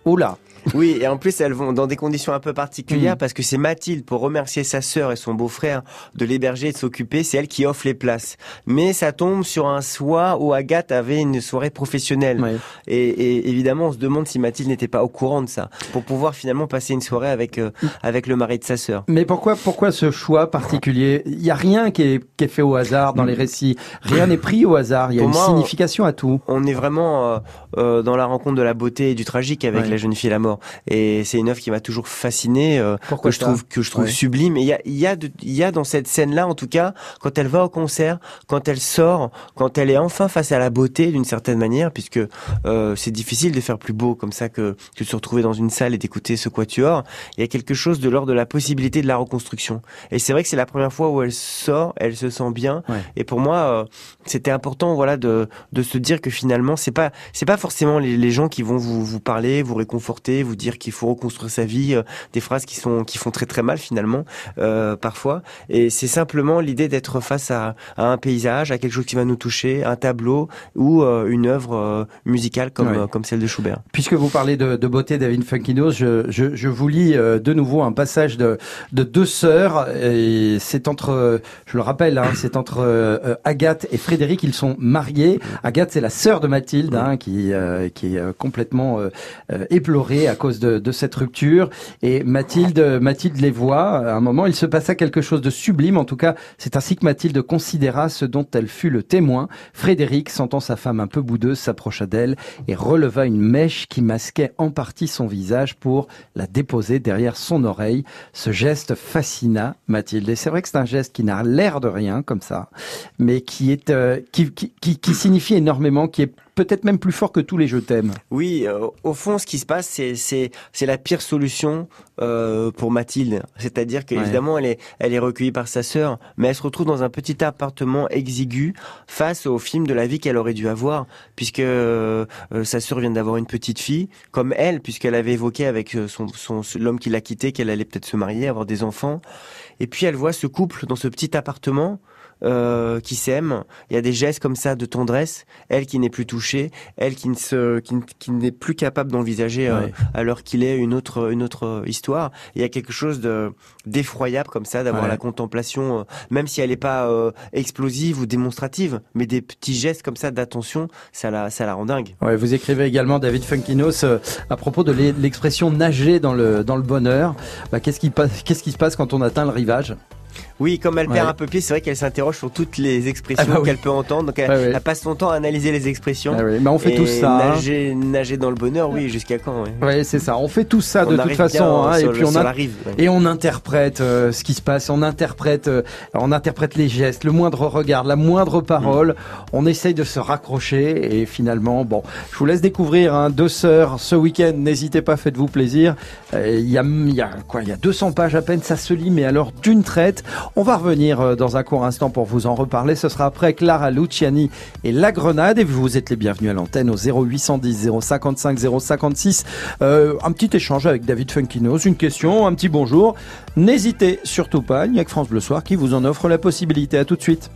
oh 0.05 0.15
là 0.15 0.37
oui, 0.73 0.97
et 1.01 1.07
en 1.07 1.17
plus, 1.17 1.39
elles 1.41 1.53
vont 1.53 1.73
dans 1.73 1.87
des 1.87 1.95
conditions 1.95 2.33
un 2.33 2.39
peu 2.39 2.53
particulières 2.53 3.15
mm. 3.15 3.17
parce 3.17 3.33
que 3.33 3.43
c'est 3.43 3.57
Mathilde, 3.57 4.05
pour 4.05 4.21
remercier 4.21 4.63
sa 4.63 4.81
sœur 4.81 5.11
et 5.11 5.15
son 5.15 5.33
beau-frère 5.33 5.83
de 6.15 6.25
l'héberger 6.25 6.69
et 6.69 6.71
de 6.71 6.77
s'occuper, 6.77 7.23
c'est 7.23 7.37
elle 7.37 7.47
qui 7.47 7.65
offre 7.65 7.85
les 7.85 7.93
places. 7.93 8.37
Mais 8.65 8.93
ça 8.93 9.11
tombe 9.11 9.43
sur 9.43 9.67
un 9.67 9.81
soir 9.81 10.41
où 10.41 10.53
Agathe 10.53 10.91
avait 10.91 11.19
une 11.19 11.41
soirée 11.41 11.69
professionnelle. 11.69 12.59
Et, 12.87 13.49
évidemment, 13.49 13.87
on 13.87 13.91
se 13.91 13.97
demande 13.97 14.27
si 14.27 14.39
Mathilde 14.39 14.69
n'était 14.69 14.87
pas 14.87 15.03
au 15.03 15.09
courant 15.09 15.41
de 15.41 15.49
ça, 15.49 15.69
pour 15.91 16.03
pouvoir 16.03 16.35
finalement 16.35 16.67
passer 16.67 16.93
une 16.93 17.01
soirée 17.01 17.29
avec, 17.29 17.57
euh, 17.57 17.71
mm. 17.81 17.87
avec 18.01 18.27
le 18.27 18.35
mari 18.35 18.59
de 18.59 18.63
sa 18.63 18.77
sœur. 18.77 19.03
Mais 19.07 19.25
pourquoi, 19.25 19.55
pourquoi 19.55 19.91
ce 19.91 20.11
choix 20.11 20.49
particulier? 20.49 21.23
Il 21.25 21.39
n'y 21.39 21.51
a 21.51 21.55
rien 21.55 21.91
qui 21.91 22.01
est, 22.03 22.23
qui 22.37 22.45
est, 22.45 22.47
fait 22.47 22.61
au 22.61 22.75
hasard 22.75 23.13
dans 23.13 23.23
les 23.23 23.33
récits. 23.33 23.77
Rien 24.01 24.27
n'est 24.27 24.37
pris 24.37 24.65
au 24.65 24.75
hasard. 24.75 25.11
Il 25.11 25.17
y 25.17 25.19
a 25.19 25.23
une 25.23 25.33
signification 25.33 26.05
à 26.05 26.13
tout. 26.13 26.41
On 26.47 26.63
est 26.65 26.73
vraiment 26.73 27.33
euh, 27.33 27.39
euh, 27.77 28.01
dans 28.01 28.15
la 28.15 28.25
rencontre 28.25 28.55
de 28.55 28.61
la 28.61 28.73
beauté 28.73 29.11
et 29.11 29.15
du 29.15 29.25
tragique 29.25 29.65
avec 29.65 29.87
la 29.87 29.97
jeune 29.97 30.13
fille 30.13 30.27
et 30.27 30.31
la 30.31 30.39
mort. 30.39 30.52
Et 30.87 31.23
c'est 31.23 31.37
une 31.37 31.49
œuvre 31.49 31.59
qui 31.59 31.71
m'a 31.71 31.79
toujours 31.79 32.07
fasciné, 32.07 32.79
euh, 32.79 32.97
que 33.21 33.31
je 33.31 33.39
trouve 33.39 33.65
que 33.65 33.81
je 33.81 33.91
trouve 33.91 34.07
sublime. 34.07 34.57
Et 34.57 34.61
il 34.61 34.67
y 34.67 34.73
a 34.73 34.79
il 34.85 34.97
y 34.97 35.07
a 35.07 35.15
il 35.41 35.51
y 35.51 35.63
a 35.63 35.71
dans 35.71 35.83
cette 35.83 36.07
scène 36.07 36.33
là, 36.33 36.47
en 36.47 36.55
tout 36.55 36.67
cas, 36.67 36.93
quand 37.19 37.37
elle 37.37 37.47
va 37.47 37.65
au 37.65 37.69
concert, 37.69 38.19
quand 38.47 38.67
elle 38.67 38.79
sort, 38.79 39.31
quand 39.55 39.77
elle 39.77 39.89
est 39.89 39.97
enfin 39.97 40.27
face 40.27 40.51
à 40.51 40.59
la 40.59 40.69
beauté 40.69 41.11
d'une 41.11 41.25
certaine 41.25 41.57
manière, 41.57 41.91
puisque 41.91 42.19
euh, 42.65 42.95
c'est 42.95 43.11
difficile 43.11 43.51
de 43.51 43.61
faire 43.61 43.77
plus 43.77 43.93
beau 43.93 44.15
comme 44.15 44.31
ça 44.31 44.49
que, 44.49 44.75
que 44.95 45.03
de 45.03 45.09
se 45.09 45.15
retrouver 45.15 45.41
dans 45.41 45.53
une 45.53 45.69
salle 45.69 45.93
et 45.93 45.97
d'écouter 45.97 46.37
ce 46.37 46.49
quatuor. 46.49 47.03
Il 47.37 47.41
y 47.41 47.43
a 47.43 47.47
quelque 47.47 47.73
chose 47.73 47.99
de 47.99 48.09
l'ordre 48.09 48.27
de 48.27 48.33
la 48.33 48.45
possibilité 48.45 49.01
de 49.01 49.07
la 49.07 49.17
reconstruction. 49.17 49.81
Et 50.11 50.19
c'est 50.19 50.33
vrai 50.33 50.43
que 50.43 50.49
c'est 50.49 50.55
la 50.55 50.65
première 50.65 50.93
fois 50.93 51.09
où 51.09 51.21
elle 51.21 51.31
sort, 51.31 51.93
elle 51.97 52.15
se 52.15 52.29
sent 52.29 52.51
bien. 52.51 52.83
Et 53.15 53.23
pour 53.23 53.39
moi, 53.39 53.57
euh, 53.57 53.85
c'était 54.25 54.51
important, 54.51 54.95
voilà, 54.95 55.17
de 55.17 55.47
de 55.71 55.83
se 55.83 55.97
dire 55.97 56.21
que 56.21 56.29
finalement, 56.29 56.75
c'est 56.75 56.91
pas 56.91 57.11
c'est 57.33 57.45
pas 57.45 57.57
forcément 57.57 57.99
les, 57.99 58.17
les 58.17 58.31
gens 58.31 58.47
qui 58.47 58.61
vont 58.61 58.77
vous 58.77 59.03
vous 59.03 59.19
parler, 59.19 59.63
vous 59.63 59.75
réconforter, 59.75 60.42
vous 60.43 60.55
dire 60.55 60.77
qu'il 60.77 60.93
faut 60.93 61.07
reconstruire 61.07 61.49
sa 61.49 61.65
vie, 61.65 61.95
euh, 61.95 62.03
des 62.33 62.39
phrases 62.39 62.65
qui 62.65 62.75
sont 62.75 63.03
qui 63.03 63.17
font 63.17 63.31
très 63.31 63.45
très 63.45 63.63
mal 63.63 63.77
finalement 63.77 64.25
euh, 64.57 64.95
parfois. 64.95 65.41
Et 65.69 65.89
c'est 65.89 66.07
simplement 66.07 66.59
l'idée 66.59 66.87
d'être 66.87 67.19
face 67.19 67.51
à, 67.51 67.75
un 67.97 68.17
paysage, 68.17 68.71
à 68.71 68.77
quelque 68.77 68.91
chose 68.91 69.05
qui 69.05 69.15
va 69.15 69.25
nous 69.25 69.35
toucher, 69.35 69.83
un 69.83 69.95
tableau 69.95 70.49
ou 70.75 71.03
euh, 71.03 71.27
une 71.27 71.47
œuvre 71.47 72.07
musicale 72.25 72.71
comme 72.71 73.07
comme 73.07 73.23
celle 73.23 73.39
de 73.39 73.47
Schubert. 73.47 73.79
Puisque 73.91 74.13
vous 74.13 74.29
parlez 74.29 74.57
de, 74.57 74.87
beauté, 74.87 75.17
David 75.17 75.43
Funkinos, 75.43 75.91
je, 75.91 76.25
je, 76.29 76.55
je, 76.55 76.67
vous 76.67 76.87
lis 76.87 77.13
de 77.13 77.53
nouveau 77.53 77.81
un 77.81 77.91
passage 77.91 78.37
de, 78.37 78.57
de 78.91 79.03
deux 79.03 79.25
sœurs. 79.25 79.89
Et 79.95 80.57
c'est 80.59 80.87
entre, 80.87 81.41
je 81.65 81.77
le 81.77 81.83
rappelle, 81.83 82.17
hein, 82.17 82.31
c'est 82.35 82.57
entre 82.57 83.37
Agathe 83.43 83.87
et 83.91 83.97
Frédéric. 83.97 84.43
Ils 84.43 84.53
sont 84.53 84.75
mariés. 84.77 85.39
Agathe, 85.63 85.91
c'est 85.91 86.01
la 86.01 86.09
sœur 86.09 86.39
de 86.39 86.47
Mathilde, 86.47 86.95
hein, 86.95 87.17
qui 87.17 87.51
qui 87.93 88.15
est 88.15 88.37
complètement 88.37 88.99
éplorée 89.69 90.27
à 90.33 90.35
cause 90.35 90.59
de, 90.59 90.91
cette 90.91 91.13
rupture. 91.15 91.69
Et 92.01 92.23
Mathilde, 92.23 92.99
Mathilde 92.99 93.37
les 93.39 93.51
voit. 93.51 93.99
À 93.99 94.15
un 94.15 94.19
moment, 94.19 94.47
il 94.47 94.55
se 94.55 94.65
passa 94.65 94.95
quelque 94.95 95.21
chose 95.21 95.41
de 95.41 95.49
sublime. 95.51 95.97
En 95.97 96.05
tout 96.05 96.17
cas, 96.17 96.35
c'est 96.57 96.75
ainsi 96.75 96.95
que 96.95 97.05
Mathilde 97.05 97.39
considéra 97.41 98.09
ce 98.09 98.25
dont 98.25 98.45
elle 98.53 98.67
fut 98.67 98.89
le 98.89 99.03
témoin. 99.03 99.47
Frédéric, 99.73 100.29
sentant 100.29 100.59
sa 100.59 100.75
femme 100.75 100.99
un 100.99 101.07
peu 101.07 101.21
boudeuse, 101.21 101.59
s'approcha 101.59 102.07
d'elle 102.07 102.35
et 102.67 102.73
releva 102.73 103.25
une 103.25 103.39
mèche 103.39 103.87
qui 103.87 104.01
masquait 104.01 104.53
en 104.57 104.71
partie 104.71 105.07
son 105.07 105.27
visage 105.27 105.75
pour 105.75 106.07
la 106.35 106.47
déposer 106.47 106.99
derrière 106.99 107.37
son 107.37 107.63
oreille. 107.63 108.03
Ce 108.33 108.51
geste 108.51 108.95
fascina 108.95 109.75
Mathilde. 109.87 110.27
Et 110.29 110.35
c'est 110.35 110.49
vrai 110.49 110.63
que 110.63 110.67
c'est 110.67 110.77
un 110.77 110.85
geste 110.85 111.13
qui 111.13 111.23
n'a 111.23 111.43
l'air 111.43 111.79
de 111.79 111.87
rien 111.87 112.23
comme 112.23 112.41
ça, 112.41 112.69
mais 113.19 113.41
qui 113.41 113.71
est 113.71 113.91
euh, 113.91 114.19
qui, 114.31 114.51
qui, 114.51 114.71
qui 114.97 115.13
signifie 115.13 115.53
énormément, 115.55 116.07
qui 116.07 116.23
est 116.23 116.33
peut-être 116.55 116.83
même 116.83 116.99
plus 116.99 117.11
fort 117.11 117.31
que 117.31 117.39
tous 117.39 117.57
les 117.57 117.67
je 117.67 117.77
t'aime. 117.77 118.13
Oui, 118.31 118.65
euh, 118.67 118.87
au 119.03 119.13
fond, 119.13 119.37
ce 119.37 119.45
qui 119.45 119.59
se 119.59 119.65
passe, 119.65 119.87
c'est 119.87 120.51
la 120.81 120.97
pire 120.97 121.21
solution 121.21 121.87
euh, 122.21 122.71
pour 122.71 122.91
Mathilde. 122.91 123.43
C'est-à-dire 123.57 124.05
qu'évidemment, 124.05 124.57
elle 124.57 124.65
est 124.65 124.79
elle 124.99 125.13
est 125.13 125.19
recueillie 125.19 125.51
par 125.51 125.67
sa 125.67 125.83
sœur, 125.83 126.19
mais 126.37 126.49
elle 126.49 126.55
se 126.55 126.61
retrouve 126.61 126.85
dans 126.85 127.03
un 127.03 127.09
petit 127.09 127.43
appartement 127.43 128.07
exigu 128.09 128.73
face 129.07 129.45
au 129.45 129.57
film 129.57 129.87
de 129.87 129.93
la 129.93 130.07
vie 130.07 130.19
qu'elle 130.19 130.37
aurait 130.37 130.53
dû 130.53 130.67
avoir, 130.67 131.07
puisque 131.35 131.59
euh, 131.59 132.25
sa 132.63 132.79
sœur 132.79 132.99
vient 132.99 133.11
d'avoir 133.11 133.37
une 133.37 133.47
petite 133.47 133.79
fille, 133.79 134.09
comme 134.31 134.53
elle, 134.57 134.81
puisqu'elle 134.81 135.15
avait 135.15 135.33
évoqué 135.33 135.65
avec 135.65 135.97
son, 136.07 136.27
son 136.27 136.61
l'homme 136.75 136.99
qui 136.99 137.09
l'a 137.09 137.21
quitté 137.21 137.51
qu'elle 137.51 137.69
allait 137.69 137.85
peut-être 137.85 138.05
se 138.05 138.17
marier, 138.17 138.47
avoir 138.47 138.65
des 138.65 138.83
enfants. 138.83 139.21
Et 139.79 139.87
puis 139.87 140.05
elle 140.05 140.15
voit 140.15 140.33
ce 140.33 140.47
couple 140.47 140.85
dans 140.85 140.95
ce 140.95 141.07
petit 141.07 141.35
appartement 141.35 141.99
euh, 142.43 142.99
qui 142.99 143.15
s'aiment. 143.15 143.63
Il 143.89 143.95
y 143.95 143.97
a 143.97 144.01
des 144.01 144.13
gestes 144.13 144.39
comme 144.41 144.55
ça 144.55 144.75
de 144.75 144.85
tendresse. 144.85 145.45
Elle 145.69 145.85
qui 145.85 145.99
n'est 145.99 146.09
plus 146.09 146.25
touchée, 146.25 146.71
elle 146.97 147.15
qui 147.15 147.29
ne 147.29 147.35
se, 147.35 147.79
qui, 147.79 148.31
n'est 148.31 148.51
plus 148.51 148.75
capable 148.75 149.11
d'envisager 149.11 149.69
euh, 149.69 149.87
alors 150.13 150.43
qu'il 150.43 150.63
est 150.63 150.77
une 150.77 150.93
autre, 150.93 151.31
une 151.31 151.41
autre 151.43 151.83
histoire. 151.85 152.31
Il 152.55 152.61
y 152.61 152.65
a 152.65 152.69
quelque 152.69 152.91
chose 152.91 153.19
de 153.19 153.51
d'effroyable 153.85 154.49
comme 154.49 154.65
ça 154.65 154.83
d'avoir 154.83 155.07
la 155.07 155.17
contemplation, 155.17 155.99
euh, 155.99 156.03
même 156.29 156.47
si 156.47 156.61
elle 156.61 156.69
n'est 156.69 156.75
pas 156.75 157.09
explosive 157.53 158.19
ou 158.19 158.25
démonstrative, 158.25 159.01
mais 159.13 159.25
des 159.25 159.41
petits 159.41 159.73
gestes 159.73 160.03
comme 160.03 160.15
ça 160.15 160.31
d'attention, 160.31 160.87
ça 161.11 161.31
la, 161.31 161.49
ça 161.49 161.65
la 161.65 161.73
rend 161.73 161.85
dingue. 161.85 162.15
Ouais, 162.21 162.35
vous 162.35 162.53
écrivez 162.53 162.85
également 162.85 163.19
David 163.19 163.43
Funkinos 163.43 164.05
à 164.49 164.57
propos 164.57 164.83
de 164.83 164.91
l'expression 164.91 165.71
nager 165.71 166.19
dans 166.19 166.33
le 166.33 166.63
dans 166.63 166.75
le 166.75 166.81
bonheur. 166.81 167.35
Bah, 167.71 167.79
qu'est-ce 167.79 167.99
qui 167.99 168.09
passe, 168.09 168.43
qu'est-ce 168.43 168.63
qui 168.63 168.71
se 168.71 168.77
passe 168.77 168.95
quand 168.95 169.13
on 169.13 169.21
atteint 169.21 169.45
le 169.45 169.51
rivage? 169.51 169.95
Oui, 170.63 170.79
comme 170.79 170.97
elle 170.97 171.07
perd 171.09 171.25
Ouais. 171.25 171.29
un 171.31 171.33
peu 171.33 171.45
pied, 171.45 171.59
c'est 171.59 171.73
vrai 171.73 171.81
qu'elle 171.81 171.97
s'interroge 171.97 172.37
sur 172.37 172.49
toutes 172.49 172.77
les 172.77 173.09
expressions 173.09 173.43
Ah 173.49 173.53
bah 173.55 173.59
oui. 173.61 173.65
qu'elle 173.67 173.77
peut 173.77 173.89
entendre. 173.89 174.27
Donc 174.27 174.39
elle, 174.39 174.79
passe 174.79 175.01
son 175.01 175.13
temps 175.15 175.29
à 175.29 175.35
analyser 175.35 175.71
les 175.73 175.89
expressions. 175.89 176.33
Ah 176.39 176.43
oui, 176.43 176.57
mais 176.61 176.69
on 176.69 176.79
fait 176.79 176.93
Et 176.93 176.95
tous 176.95 177.05
ça. 177.07 177.31
hein. 177.35 177.49
Nager, 177.55 177.93
nager 177.95 178.37
dans 178.37 178.49
le 178.49 178.55
bonheur, 178.55 178.89
oui, 178.89 179.09
jusqu'à 179.09 179.37
quand. 179.39 179.65
Ouais, 179.81 180.03
c'est 180.05 180.19
ça. 180.19 180.37
On 180.37 180.47
fait 180.47 180.63
tout 180.63 180.79
ça 180.79 181.03
On 181.05 181.05
de 181.07 181.11
toute 181.11 181.19
arrive 181.19 181.35
façon. 181.35 181.83
hein, 181.83 181.97
et 181.97 182.05
puis 182.07 182.21
le- 182.21 182.27
on 182.27 182.35
a 182.37 182.43
la 182.43 182.51
rive. 182.51 182.73
ouais. 182.85 182.93
Et 182.97 183.09
on 183.09 183.25
interprète 183.25 183.99
euh, 183.99 184.31
ce 184.31 184.43
qui 184.45 184.53
se 184.53 184.61
passe, 184.61 184.89
on 184.89 185.01
interprète, 185.01 185.67
euh, 185.67 185.81
on 186.13 186.31
interprète 186.31 186.75
les 186.75 186.87
gestes, 186.87 187.25
le 187.25 187.31
moindre 187.33 187.67
regard, 187.67 188.05
la 188.05 188.15
moindre 188.15 188.61
parole. 188.61 189.09
Mm. 189.09 189.15
On 189.53 189.65
essaye 189.65 189.93
de 189.93 190.03
se 190.05 190.19
raccrocher 190.19 191.19
et 191.19 191.25
finalement, 191.25 191.83
bon, 191.83 192.03
je 192.31 192.37
vous 192.37 192.45
laisse 192.45 192.61
découvrir 192.61 193.13
hein, 193.13 193.29
deux 193.29 193.49
sœurs 193.49 193.99
ce 193.99 194.15
week-end. 194.15 194.53
N'hésitez 194.55 195.01
pas, 195.01 195.17
faites-vous 195.17 195.47
plaisir. 195.47 195.95
Euh, 196.33 196.57
Il 196.59 196.69
y 196.69 196.77
a, 196.77 196.83
y 196.83 197.21
a 197.21 197.29
quoi? 197.47 197.61
Il 197.63 197.69
y 197.69 197.71
a 197.71 197.75
200 197.75 198.11
pages 198.13 198.35
à 198.35 198.41
peine, 198.41 198.61
ça 198.61 198.77
se 198.77 198.93
lit, 198.93 199.09
mais 199.11 199.25
alors 199.25 199.51
d'une 199.61 199.83
traite. 199.83 200.23
On 200.55 200.61
va 200.61 200.77
revenir 200.77 201.19
euh, 201.19 201.35
dans 201.35 201.57
un 201.57 201.63
court 201.63 201.83
instant 201.83 202.11
pour 202.11 202.25
vous 202.25 202.45
en 202.45 202.53
reparler. 202.53 202.95
Ce 202.95 203.09
sera 203.09 203.25
après 203.25 203.53
Clara 203.53 203.89
Luciani 203.89 204.51
et 204.83 204.91
La 204.91 205.11
Grenade. 205.11 205.57
Et 205.57 205.63
vous 205.63 205.97
êtes 205.97 206.11
les 206.11 206.15
bienvenus 206.15 206.51
à 206.51 206.53
l'antenne 206.53 206.91
au 206.91 206.95
0810 206.95 207.89
055 207.99 208.59
056. 208.79 209.45
Euh, 209.81 210.13
un 210.23 210.31
petit 210.31 210.55
échange 210.55 210.85
avec 210.85 211.05
David 211.05 211.31
Funkinos, 211.31 211.79
une 211.85 211.95
question, 211.95 212.45
un 212.45 212.53
petit 212.53 212.69
bonjour. 212.69 213.15
N'hésitez 213.55 214.19
surtout 214.23 214.61
pas, 214.61 214.85
il 214.85 214.91
n'y 214.91 214.99
a 214.99 215.05
que 215.05 215.11
France 215.11 215.27
qui 215.65 215.75
vous 215.75 215.95
en 215.95 216.05
offre 216.05 216.29
la 216.29 216.37
possibilité. 216.37 216.97
À 216.99 217.05
tout 217.05 217.15
de 217.15 217.21
suite. 217.21 217.49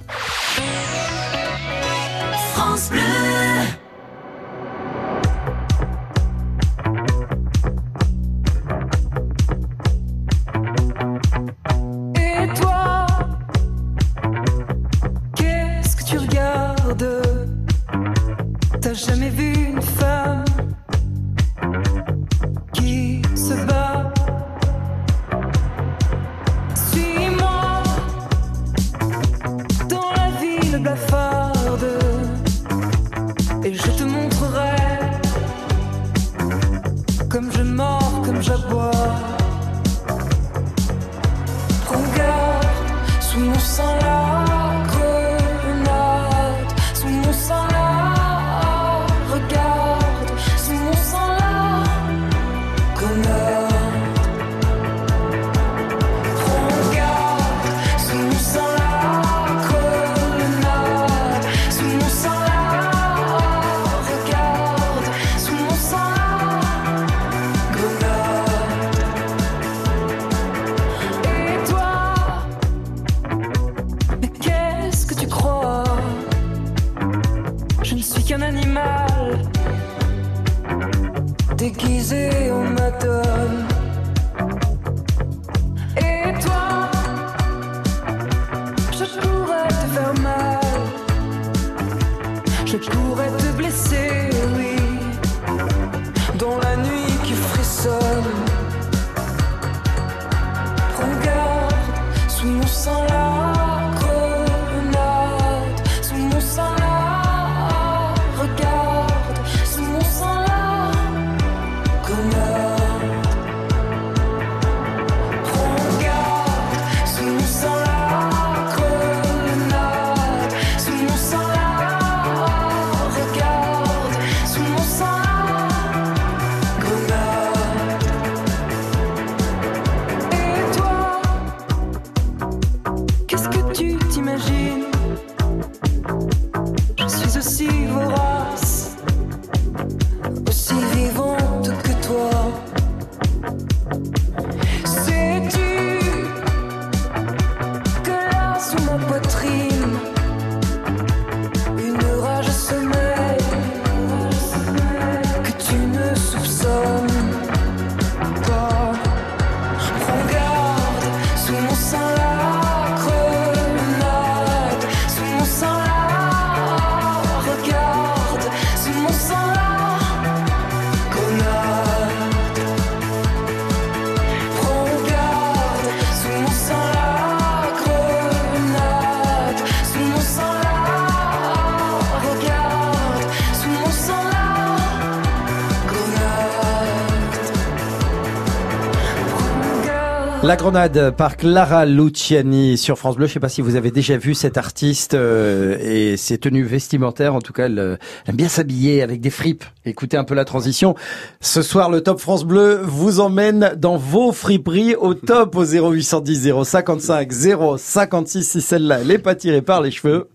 La 190.48 190.56
Grenade 190.56 191.14
par 191.18 191.36
Clara 191.36 191.86
Luciani 191.86 192.78
sur 192.78 192.98
France 192.98 193.18
Bleu. 193.18 193.26
Je 193.26 193.32
ne 193.32 193.34
sais 193.34 193.40
pas 193.42 193.50
si 193.50 193.62
vous 193.62 193.76
avez 193.76 193.92
déjà 193.92 194.16
vu 194.16 194.34
cette 194.34 194.58
artiste 194.58 195.14
euh, 195.14 195.78
et 195.82 196.16
ses 196.16 196.38
tenues 196.38 196.64
vestimentaires. 196.64 197.36
En 197.36 197.42
tout 197.42 197.52
cas, 197.52 197.66
elle, 197.66 197.80
euh, 197.80 197.98
elle 198.24 198.30
aime 198.30 198.38
bien 198.38 198.48
s'habiller 198.48 199.02
avec 199.02 199.20
des 199.20 199.30
fripes. 199.30 199.66
Écoutez 199.84 200.16
un 200.16 200.24
peu 200.24 200.36
la 200.36 200.46
transition. 200.46 200.96
Ce 201.42 201.62
soir, 201.62 201.90
le 201.90 202.00
Top 202.00 202.22
France 202.22 202.46
Bleu 202.46 202.80
vous 202.82 203.20
emmène 203.20 203.74
dans 203.76 203.98
vos 203.98 204.32
friperies 204.32 204.96
au 204.96 205.16
top 205.16 205.58
au 205.58 205.66
0810 205.66 206.54
055 206.64 207.30
056 207.78 208.50
si 208.50 208.62
celle-là 208.62 209.00
elle 209.02 209.08
n'est 209.08 209.18
pas 209.18 209.36
tirée 209.36 209.62
par 209.62 209.82
les 209.82 209.92
cheveux. 209.92 210.30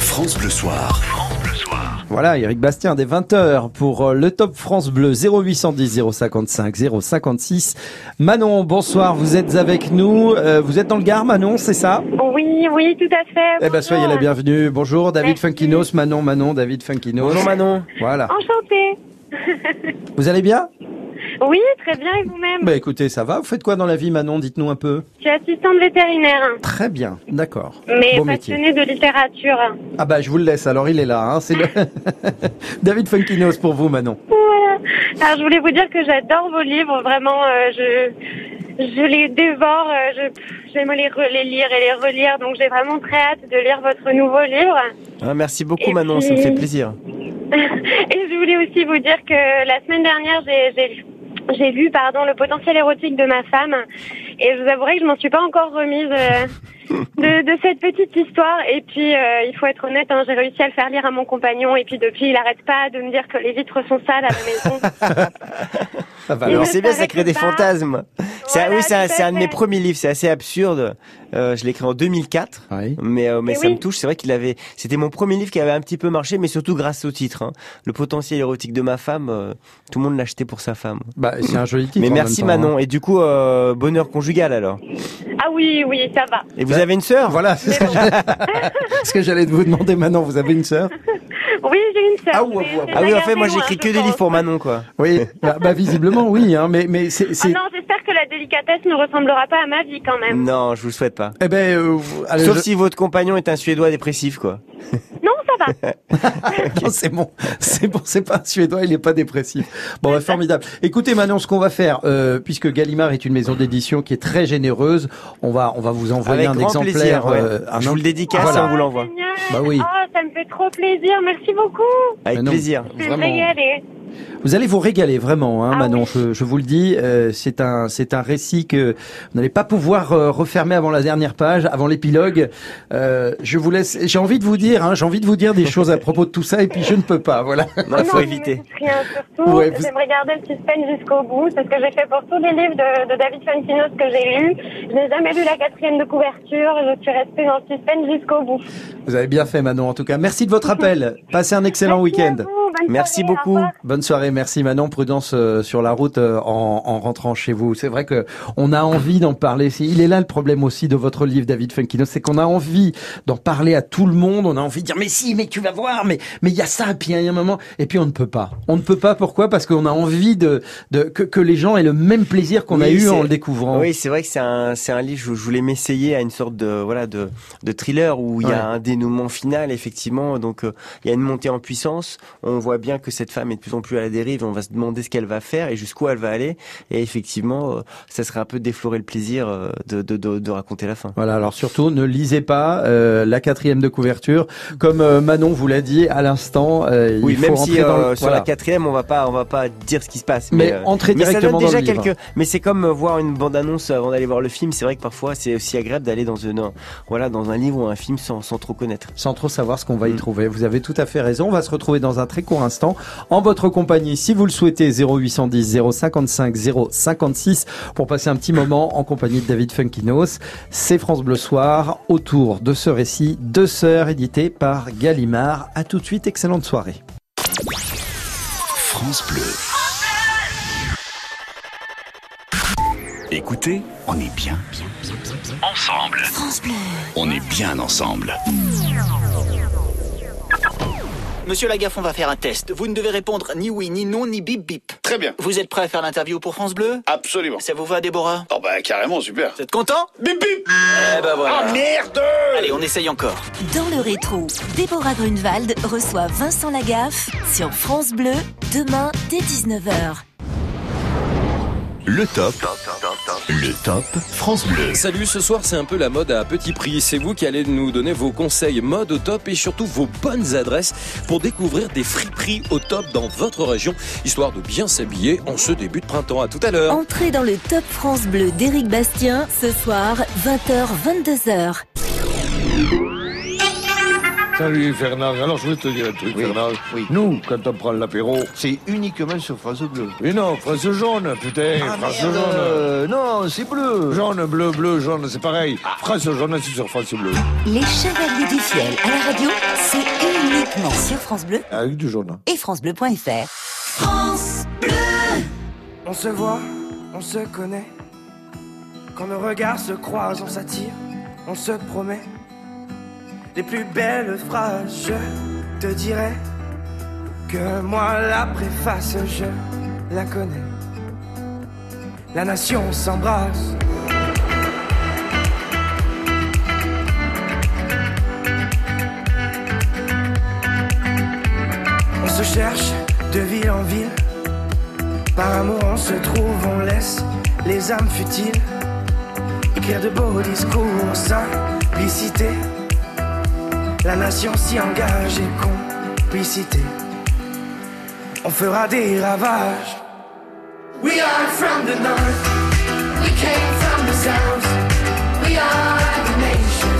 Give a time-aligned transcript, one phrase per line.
[0.00, 1.00] France Bleu Soir.
[2.12, 7.74] Voilà, Eric Bastien, des 20h pour euh, le Top France Bleu 0810 055 056.
[8.18, 10.34] Manon, bonsoir, vous êtes avec nous.
[10.34, 12.04] Euh, vous êtes dans le Gard, Manon, c'est ça?
[12.34, 13.66] Oui, oui, tout à fait.
[13.66, 14.68] Eh ben, soyez la bienvenue.
[14.68, 15.40] Bonjour, David Merci.
[15.40, 17.28] Funkinos, Manon, Manon, David Funkinos.
[17.28, 17.82] Bonjour Manon.
[17.98, 18.24] Voilà.
[18.26, 18.98] Enchantée.
[20.14, 20.68] Vous allez bien?
[21.40, 23.38] Oui, très bien, et vous-même Bah écoutez, ça va.
[23.38, 24.38] Vous faites quoi dans la vie, Manon?
[24.38, 25.02] Dites-nous un peu.
[25.18, 27.80] Je suis assistante vétérinaire, Très bien, d'accord.
[27.88, 28.54] mais Beau métier.
[28.54, 29.58] passionnée de littérature.
[29.98, 31.22] Ah bah je vous le laisse, alors il est là.
[31.22, 31.40] Hein.
[31.40, 31.64] C'est le...
[32.82, 34.16] David Funkinos pour vous, Manon.
[34.28, 34.78] Voilà.
[35.20, 37.42] Alors, je voulais vous dire que j'adore vos livres, vraiment.
[37.44, 38.10] euh, je
[38.78, 39.90] je les dévore.
[39.90, 40.40] euh, je-
[40.74, 44.10] J'aime les, les lire et les relire, donc j'ai vraiment très hâte de lire votre
[44.14, 44.78] nouveau livre.
[45.20, 46.94] Ah, merci beaucoup Et Manon, ça me fait plaisir.
[47.52, 51.04] Et je voulais aussi vous dire que la semaine dernière, j'ai-
[51.50, 53.76] j'ai vu pardon le potentiel érotique de ma femme
[54.42, 56.46] et je vous avouerai que je m'en suis pas encore remise euh,
[57.16, 58.58] de, de cette petite histoire.
[58.72, 61.10] Et puis euh, il faut être honnête, hein, j'ai réussi à le faire lire à
[61.10, 64.00] mon compagnon et puis depuis il arrête pas de me dire que les vitres sont
[64.06, 64.80] sales à la maison.
[66.26, 66.62] Ça va, Et alors.
[66.62, 67.40] Alors c'est bien, ça crée des pas.
[67.40, 68.04] fantasmes.
[68.54, 70.94] Voilà, oui, c'est un, de mes premiers livres, c'est assez absurde.
[71.34, 72.68] Euh, je l'ai écrit en 2004.
[72.70, 72.96] Oui.
[73.02, 73.72] Mais, euh, mais Et ça oui.
[73.74, 73.96] me touche.
[73.96, 74.54] C'est vrai qu'il avait.
[74.76, 77.42] C'était mon premier livre qui avait un petit peu marché, mais surtout grâce au titre.
[77.42, 77.52] hein.
[77.86, 79.30] Le potentiel érotique de ma femme.
[79.30, 79.54] euh,
[79.90, 81.00] tout le monde l'achetait pour sa femme.
[81.16, 82.00] Bah, c'est un joli titre.
[82.00, 82.78] mais merci temps, Manon.
[82.78, 84.78] Et du coup, euh, bonheur conjugal alors.
[85.44, 86.42] ah oui, oui, ça va.
[86.56, 86.80] Et vous Ouais.
[86.80, 87.30] avez une sœur.
[87.30, 88.10] Voilà, c'est ce que j'allais-
[89.04, 90.22] ce que j'allais vous demander Manon.
[90.22, 90.88] Vous avez une sœur?
[91.64, 92.34] Oui, j'ai une sœur.
[92.34, 94.82] Ah, Ah oui, en fait, moi j'écris que des livres pour Manon, quoi.
[94.98, 97.48] Oui, bah, bah, visiblement oui, hein, mais mais c'est Ah c'est.
[97.50, 100.42] non, j'espère que la délicatesse ne ressemblera pas à ma vie quand même.
[100.44, 101.30] Non, je vous le souhaite pas.
[101.40, 101.98] Eh ben, euh,
[102.28, 104.58] allez, Sauf je- si votre compagnon est un Suédois dépressif, quoi.
[105.22, 105.92] Non, ça va.
[106.82, 109.96] Non, c'est bon, c'est bon, c'est pas un suédois, il est pas dépressif.
[110.02, 110.64] Bon, bah, formidable.
[110.82, 114.20] Écoutez, Manon, ce qu'on va faire, euh, puisque Gallimard est une maison d'édition qui est
[114.22, 115.08] très généreuse,
[115.42, 117.22] on va, on va vous envoyer Avec un grand exemplaire.
[117.22, 117.26] plaisir.
[117.26, 117.38] ouais.
[117.40, 118.64] euh, un je vous le dédicace, Voilà.
[118.66, 119.04] on vous l'envoie.
[119.04, 119.28] Génial.
[119.52, 119.80] Bah oui.
[119.80, 121.12] Oh, ça me fait trop plaisir.
[121.24, 121.82] Merci beaucoup.
[122.24, 122.84] Avec plaisir.
[122.98, 123.82] Je vais me Vraiment.
[124.44, 126.00] Vous allez vous régaler vraiment, hein, Ah Manon.
[126.00, 126.06] oui.
[126.14, 129.62] Je, je vous le dis, euh, c'est un, c'est un récit que vous n'allez pas
[129.64, 132.50] pouvoir euh, refermer avant la dernière page, avant l'épilogue.
[132.92, 133.98] Euh, je vous laisse.
[134.02, 136.24] J'ai envie de vous dire, hein, j'ai envie de vous dire des choses à propos
[136.24, 137.42] de tout ça, et puis je ne peux pas.
[137.42, 137.66] Voilà.
[137.88, 138.62] Non, il faut mais éviter.
[138.80, 138.92] rien,
[139.36, 141.48] surtout, Ouais, vous- j'aimerais garder le suspense jusqu'au bout.
[141.54, 144.38] C'est ce que j'ai fait pour tous les livres de, de David Fantinos que j'ai
[144.40, 144.56] lus.
[144.90, 146.72] Je n'ai jamais lu la quatrième de couverture.
[146.96, 148.60] Je suis restée dans le suspense jusqu'au bout.
[149.06, 149.88] Vous avez bien fait, Manon.
[149.88, 151.14] En tout cas, merci de votre appel.
[151.30, 152.36] Passez un excellent week-end.
[152.88, 153.58] Merci beaucoup.
[153.84, 154.88] Bonne soirée, merci Manon.
[154.88, 157.74] Prudence euh, sur la route euh, en, en rentrant chez vous.
[157.74, 159.68] C'est vrai que on a envie d'en parler.
[159.80, 162.92] Il est là le problème aussi de votre livre, David Funkino, c'est qu'on a envie
[163.26, 164.46] d'en parler à tout le monde.
[164.46, 166.62] On a envie de dire mais si, mais tu vas voir, mais mais il y
[166.62, 168.50] a ça, et puis il y a un moment, et puis on ne peut pas.
[168.68, 169.14] On ne peut pas.
[169.14, 169.48] Pourquoi?
[169.48, 172.80] Parce qu'on a envie de, de que, que les gens aient le même plaisir qu'on
[172.80, 173.78] a eu en le découvrant.
[173.78, 176.30] Oui, c'est vrai que c'est un, c'est un livre, je, je voulais m'essayer à une
[176.30, 177.28] sorte de, voilà, de,
[177.62, 178.56] de thriller où il y Ouais.
[178.56, 180.38] a un dénouement final, effectivement.
[180.38, 180.72] Donc, euh,
[181.04, 182.18] il y a une montée en puissance.
[182.42, 184.44] On voit bien que cette femme est de plus en plus à la dérive.
[184.44, 186.56] On va se demander ce qu'elle va faire et jusqu'où elle va aller.
[186.90, 190.50] Et effectivement, euh, ça serait un peu déflorer le plaisir euh, de, de, de, de
[190.50, 191.12] raconter la fin.
[191.16, 194.46] Voilà, alors surtout ne lisez pas euh, la quatrième de couverture,
[194.78, 196.86] comme euh, Manon vous l'a dit à l'instant.
[196.86, 198.36] euh, Oui, il faut même rentrer si dans le- sur voilà.
[198.36, 200.50] la quatrième, on va pas, on va pas dire ce qui se passe.
[200.52, 202.14] Mais euh, entrez mais ça donne dans le livre.
[202.36, 204.72] Mais c'est comme voir une bande-annonce avant d'aller voir le film.
[204.72, 206.70] C'est vrai que parfois, c'est aussi agréable d'aller dans une,
[207.08, 209.08] voilà, dans un livre ou un film sans, sans trop connaître.
[209.14, 210.16] sans trop savoir ce qu'on va y Mm.
[210.16, 210.48] trouver.
[210.48, 211.48] Vous avez tout à fait raison.
[211.48, 212.96] On va se retrouver dans un très court instant
[213.30, 216.56] en votre compagnie, si vous le souhaitez, 0810 055
[216.90, 220.38] 056 pour passer un petit moment en compagnie de David Funkinos.
[220.70, 225.68] C'est France Bleu Soir autour de ce récit Deux sœurs édité par Gallimard.
[225.74, 227.02] À tout de suite, excellente soirée.
[228.76, 229.42] France Bleu.
[233.30, 234.58] Écoutez, on est bien.
[235.62, 236.22] Ensemble.
[237.16, 238.34] On est bien ensemble.
[241.46, 242.70] Monsieur Lagaffe, on va faire un test.
[242.72, 244.92] Vous ne devez répondre ni oui, ni non, ni bip bip.
[245.02, 245.34] Très bien.
[245.38, 247.00] Vous êtes prêt à faire l'interview pour France Bleu?
[247.06, 247.58] Absolument.
[247.58, 248.44] Ça vous va, Déborah?
[248.54, 249.52] Oh bah carrément, super.
[249.56, 250.06] Vous êtes content?
[250.20, 250.68] Bip bip
[251.18, 251.62] Eh ben voilà.
[251.68, 252.20] Ah merde
[252.56, 253.36] Allez, on essaye encore.
[253.74, 258.32] Dans le rétro, Déborah Grunewald reçoit Vincent Lagaffe sur France Bleu
[258.72, 260.16] demain dès 19h.
[262.04, 262.54] Le top.
[263.48, 264.92] Le top France Bleu.
[264.94, 267.00] Salut, ce soir c'est un peu la mode à petit prix.
[267.00, 270.56] C'est vous qui allez nous donner vos conseils mode au top et surtout vos bonnes
[270.56, 270.94] adresses
[271.28, 275.70] pour découvrir des friperies au top dans votre région, histoire de bien s'habiller en ce
[275.70, 276.40] début de printemps.
[276.40, 276.92] À tout à l'heure.
[276.92, 281.84] Entrez dans le Top France Bleu d'Éric Bastien ce soir 20h-22h.
[284.62, 286.68] Salut Fernand, alors je vais te dire un truc Fernand.
[287.10, 288.38] Nous, quand on prend l'apéro...
[288.54, 290.08] C'est uniquement sur France Bleu.
[290.20, 292.32] Mais non, France jaune, putain, France jaune.
[292.54, 294.12] Euh, non, c'est bleu.
[294.12, 295.76] Jaune, bleu, bleu, jaune, c'est pareil.
[295.98, 297.32] France jaune, c'est sur France Bleu.
[297.66, 302.38] Les Chevaliers du Fiel à la radio, c'est uniquement sur France Bleu Avec du jaune.
[302.46, 303.48] et francebleu.fr.
[303.48, 304.92] France Bleu
[306.06, 306.60] On se voit,
[307.12, 307.88] on se connaît.
[309.16, 310.92] Quand nos regards se croisent, on s'attire,
[311.48, 312.20] on se promet.
[313.54, 316.32] Les plus belles phrases, je te dirai
[317.48, 319.44] que moi la préface, je
[320.14, 320.62] la connais.
[322.34, 323.76] La nation s'embrasse.
[332.24, 332.92] On se cherche
[333.34, 334.08] de ville en ville.
[335.36, 337.22] Par amour on se trouve, on laisse
[337.66, 338.62] les âmes futiles,
[339.76, 342.48] écrire de beaux discours simplicité.
[344.04, 346.80] La nation s'y engage et complicité.
[348.44, 349.96] On fera des ravages.
[351.02, 352.42] We are from the north,
[353.22, 354.66] we came from the south,
[355.44, 356.96] we are the nation.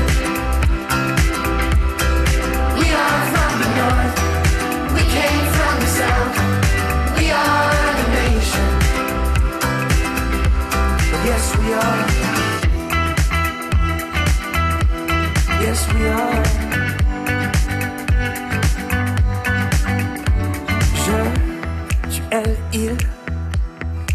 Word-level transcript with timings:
We 2.78 2.88
are 2.92 3.22
from 3.32 3.52
the 3.62 3.70
north, 3.82 4.16
we 4.94 5.02
came 5.16 5.44
from 5.56 5.74
the 5.80 5.90
south, 6.00 6.36
we 7.18 7.30
are 7.32 7.94
the 7.98 8.06
nation. 8.22 8.68
Yes, 11.24 11.44
we 11.58 11.74
are. 11.74 12.06
Yes, 15.60 15.80
we 15.94 16.06
are. 16.06 16.71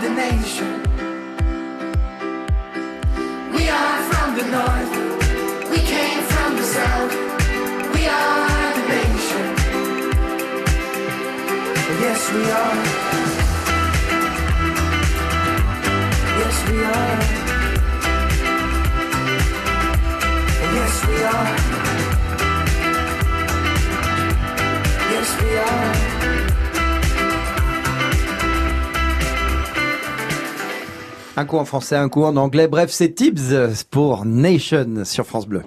the 0.00 0.08
nation. 0.08 0.82
We 3.52 3.68
are 3.68 4.02
from 4.10 4.28
the 4.38 4.46
north. 4.56 4.92
We 5.70 5.78
came 5.94 6.22
from 6.32 6.56
the 6.56 6.62
south. 6.62 7.12
We 7.94 8.06
are 8.08 8.74
the 8.78 8.84
nation. 8.96 9.46
Yes, 12.04 12.20
we 12.32 12.42
are. 12.60 12.80
Yes, 16.40 16.56
we 16.70 16.78
are. 16.96 17.20
Yes, 20.76 20.94
we 21.08 21.16
are. 21.34 21.50
Yes, 25.12 25.28
we 25.42 25.50
are. 25.58 26.39
Un 31.36 31.44
coup 31.44 31.58
en 31.58 31.64
français, 31.64 31.96
un 31.96 32.08
coup 32.08 32.24
en 32.24 32.36
anglais. 32.36 32.68
Bref, 32.68 32.90
c'est 32.90 33.14
Tibbs 33.14 33.84
pour 33.90 34.24
Nation 34.24 35.04
sur 35.04 35.26
France 35.26 35.46
Bleu. 35.46 35.62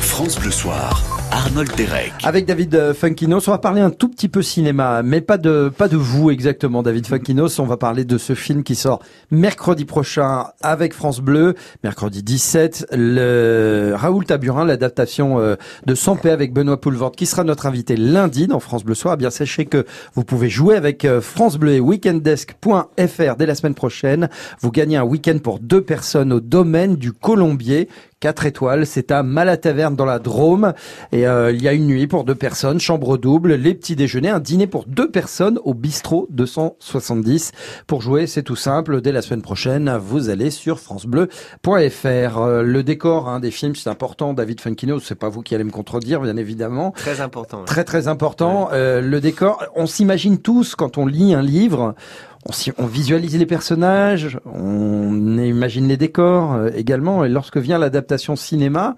France 0.00 0.38
Bleu 0.38 0.50
Soir, 0.50 1.02
Arnold 1.36 1.70
Derek. 1.76 2.14
Avec 2.24 2.46
David 2.46 2.74
euh, 2.74 2.94
Funkinos, 2.94 3.46
on 3.46 3.50
va 3.50 3.58
parler 3.58 3.82
un 3.82 3.90
tout 3.90 4.08
petit 4.08 4.30
peu 4.30 4.40
cinéma, 4.40 5.02
mais 5.02 5.20
pas 5.20 5.36
de 5.36 5.68
pas 5.68 5.86
de 5.86 5.98
vous 5.98 6.30
exactement, 6.30 6.82
David 6.82 7.06
Funkinos. 7.06 7.58
On 7.58 7.66
va 7.66 7.76
parler 7.76 8.06
de 8.06 8.16
ce 8.16 8.34
film 8.34 8.62
qui 8.62 8.74
sort 8.74 9.02
mercredi 9.30 9.84
prochain 9.84 10.46
avec 10.62 10.94
France 10.94 11.20
Bleu, 11.20 11.54
mercredi 11.84 12.22
17. 12.22 12.86
Le 12.92 13.92
Raoul 13.94 14.24
Taburin, 14.24 14.64
l'adaptation 14.64 15.38
euh, 15.38 15.56
de 15.84 15.94
paix 16.14 16.30
avec 16.30 16.54
Benoît 16.54 16.80
Poulvord, 16.80 17.12
qui 17.12 17.26
sera 17.26 17.44
notre 17.44 17.66
invité 17.66 17.98
lundi 17.98 18.46
dans 18.46 18.58
France 18.58 18.82
Bleu 18.82 18.94
Soir. 18.94 19.12
Eh 19.14 19.18
bien, 19.18 19.28
sachez 19.28 19.66
que 19.66 19.84
vous 20.14 20.24
pouvez 20.24 20.48
jouer 20.48 20.74
avec 20.74 21.04
euh, 21.04 21.20
France 21.20 21.58
Bleu 21.58 21.72
et 21.72 21.80
weekendesk.fr 21.80 23.36
dès 23.36 23.46
la 23.46 23.54
semaine 23.54 23.74
prochaine. 23.74 24.30
Vous 24.60 24.70
gagnez 24.70 24.96
un 24.96 25.04
week-end 25.04 25.36
pour 25.42 25.58
deux 25.58 25.82
personnes 25.82 26.32
au 26.32 26.40
domaine 26.40 26.96
du 26.96 27.12
Colombier. 27.12 27.90
4 28.20 28.46
étoiles, 28.46 28.86
c'est 28.86 29.10
à 29.10 29.22
Malataverne 29.22 29.94
dans 29.94 30.06
la 30.06 30.18
Drôme 30.18 30.72
et 31.12 31.26
euh, 31.26 31.52
il 31.52 31.62
y 31.62 31.68
a 31.68 31.74
une 31.74 31.86
nuit 31.86 32.06
pour 32.06 32.24
deux 32.24 32.34
personnes, 32.34 32.80
chambre 32.80 33.18
double, 33.18 33.54
les 33.54 33.74
petits 33.74 33.94
déjeuners, 33.94 34.30
un 34.30 34.40
dîner 34.40 34.66
pour 34.66 34.86
deux 34.86 35.10
personnes 35.10 35.58
au 35.64 35.74
bistrot 35.74 36.26
270. 36.30 37.52
Pour 37.86 38.00
jouer, 38.00 38.26
c'est 38.26 38.42
tout 38.42 38.56
simple, 38.56 39.02
dès 39.02 39.12
la 39.12 39.20
semaine 39.20 39.42
prochaine, 39.42 39.98
vous 39.98 40.30
allez 40.30 40.50
sur 40.50 40.80
francebleu.fr. 40.80 41.68
Euh, 41.68 42.62
le 42.62 42.82
décor 42.82 43.28
hein, 43.28 43.38
des 43.38 43.50
films, 43.50 43.74
c'est 43.74 43.90
important, 43.90 44.32
David 44.32 44.62
Funkino, 44.62 44.98
c'est 44.98 45.14
pas 45.14 45.28
vous 45.28 45.42
qui 45.42 45.54
allez 45.54 45.64
me 45.64 45.70
contredire 45.70 46.22
bien 46.22 46.38
évidemment. 46.38 46.92
Très 46.92 47.20
important. 47.20 47.64
Très 47.64 47.84
très 47.84 48.08
important, 48.08 48.70
euh, 48.72 49.02
le 49.02 49.20
décor, 49.20 49.62
on 49.74 49.86
s'imagine 49.86 50.38
tous 50.38 50.74
quand 50.74 50.96
on 50.96 51.04
lit 51.04 51.34
un 51.34 51.42
livre, 51.42 51.94
on, 52.78 52.86
visualise 52.86 53.36
les 53.36 53.46
personnages, 53.46 54.38
on 54.44 55.38
imagine 55.38 55.88
les 55.88 55.96
décors 55.96 56.54
euh, 56.54 56.70
également. 56.74 57.24
Et 57.24 57.28
lorsque 57.28 57.56
vient 57.56 57.78
l'adaptation 57.78 58.36
cinéma, 58.36 58.96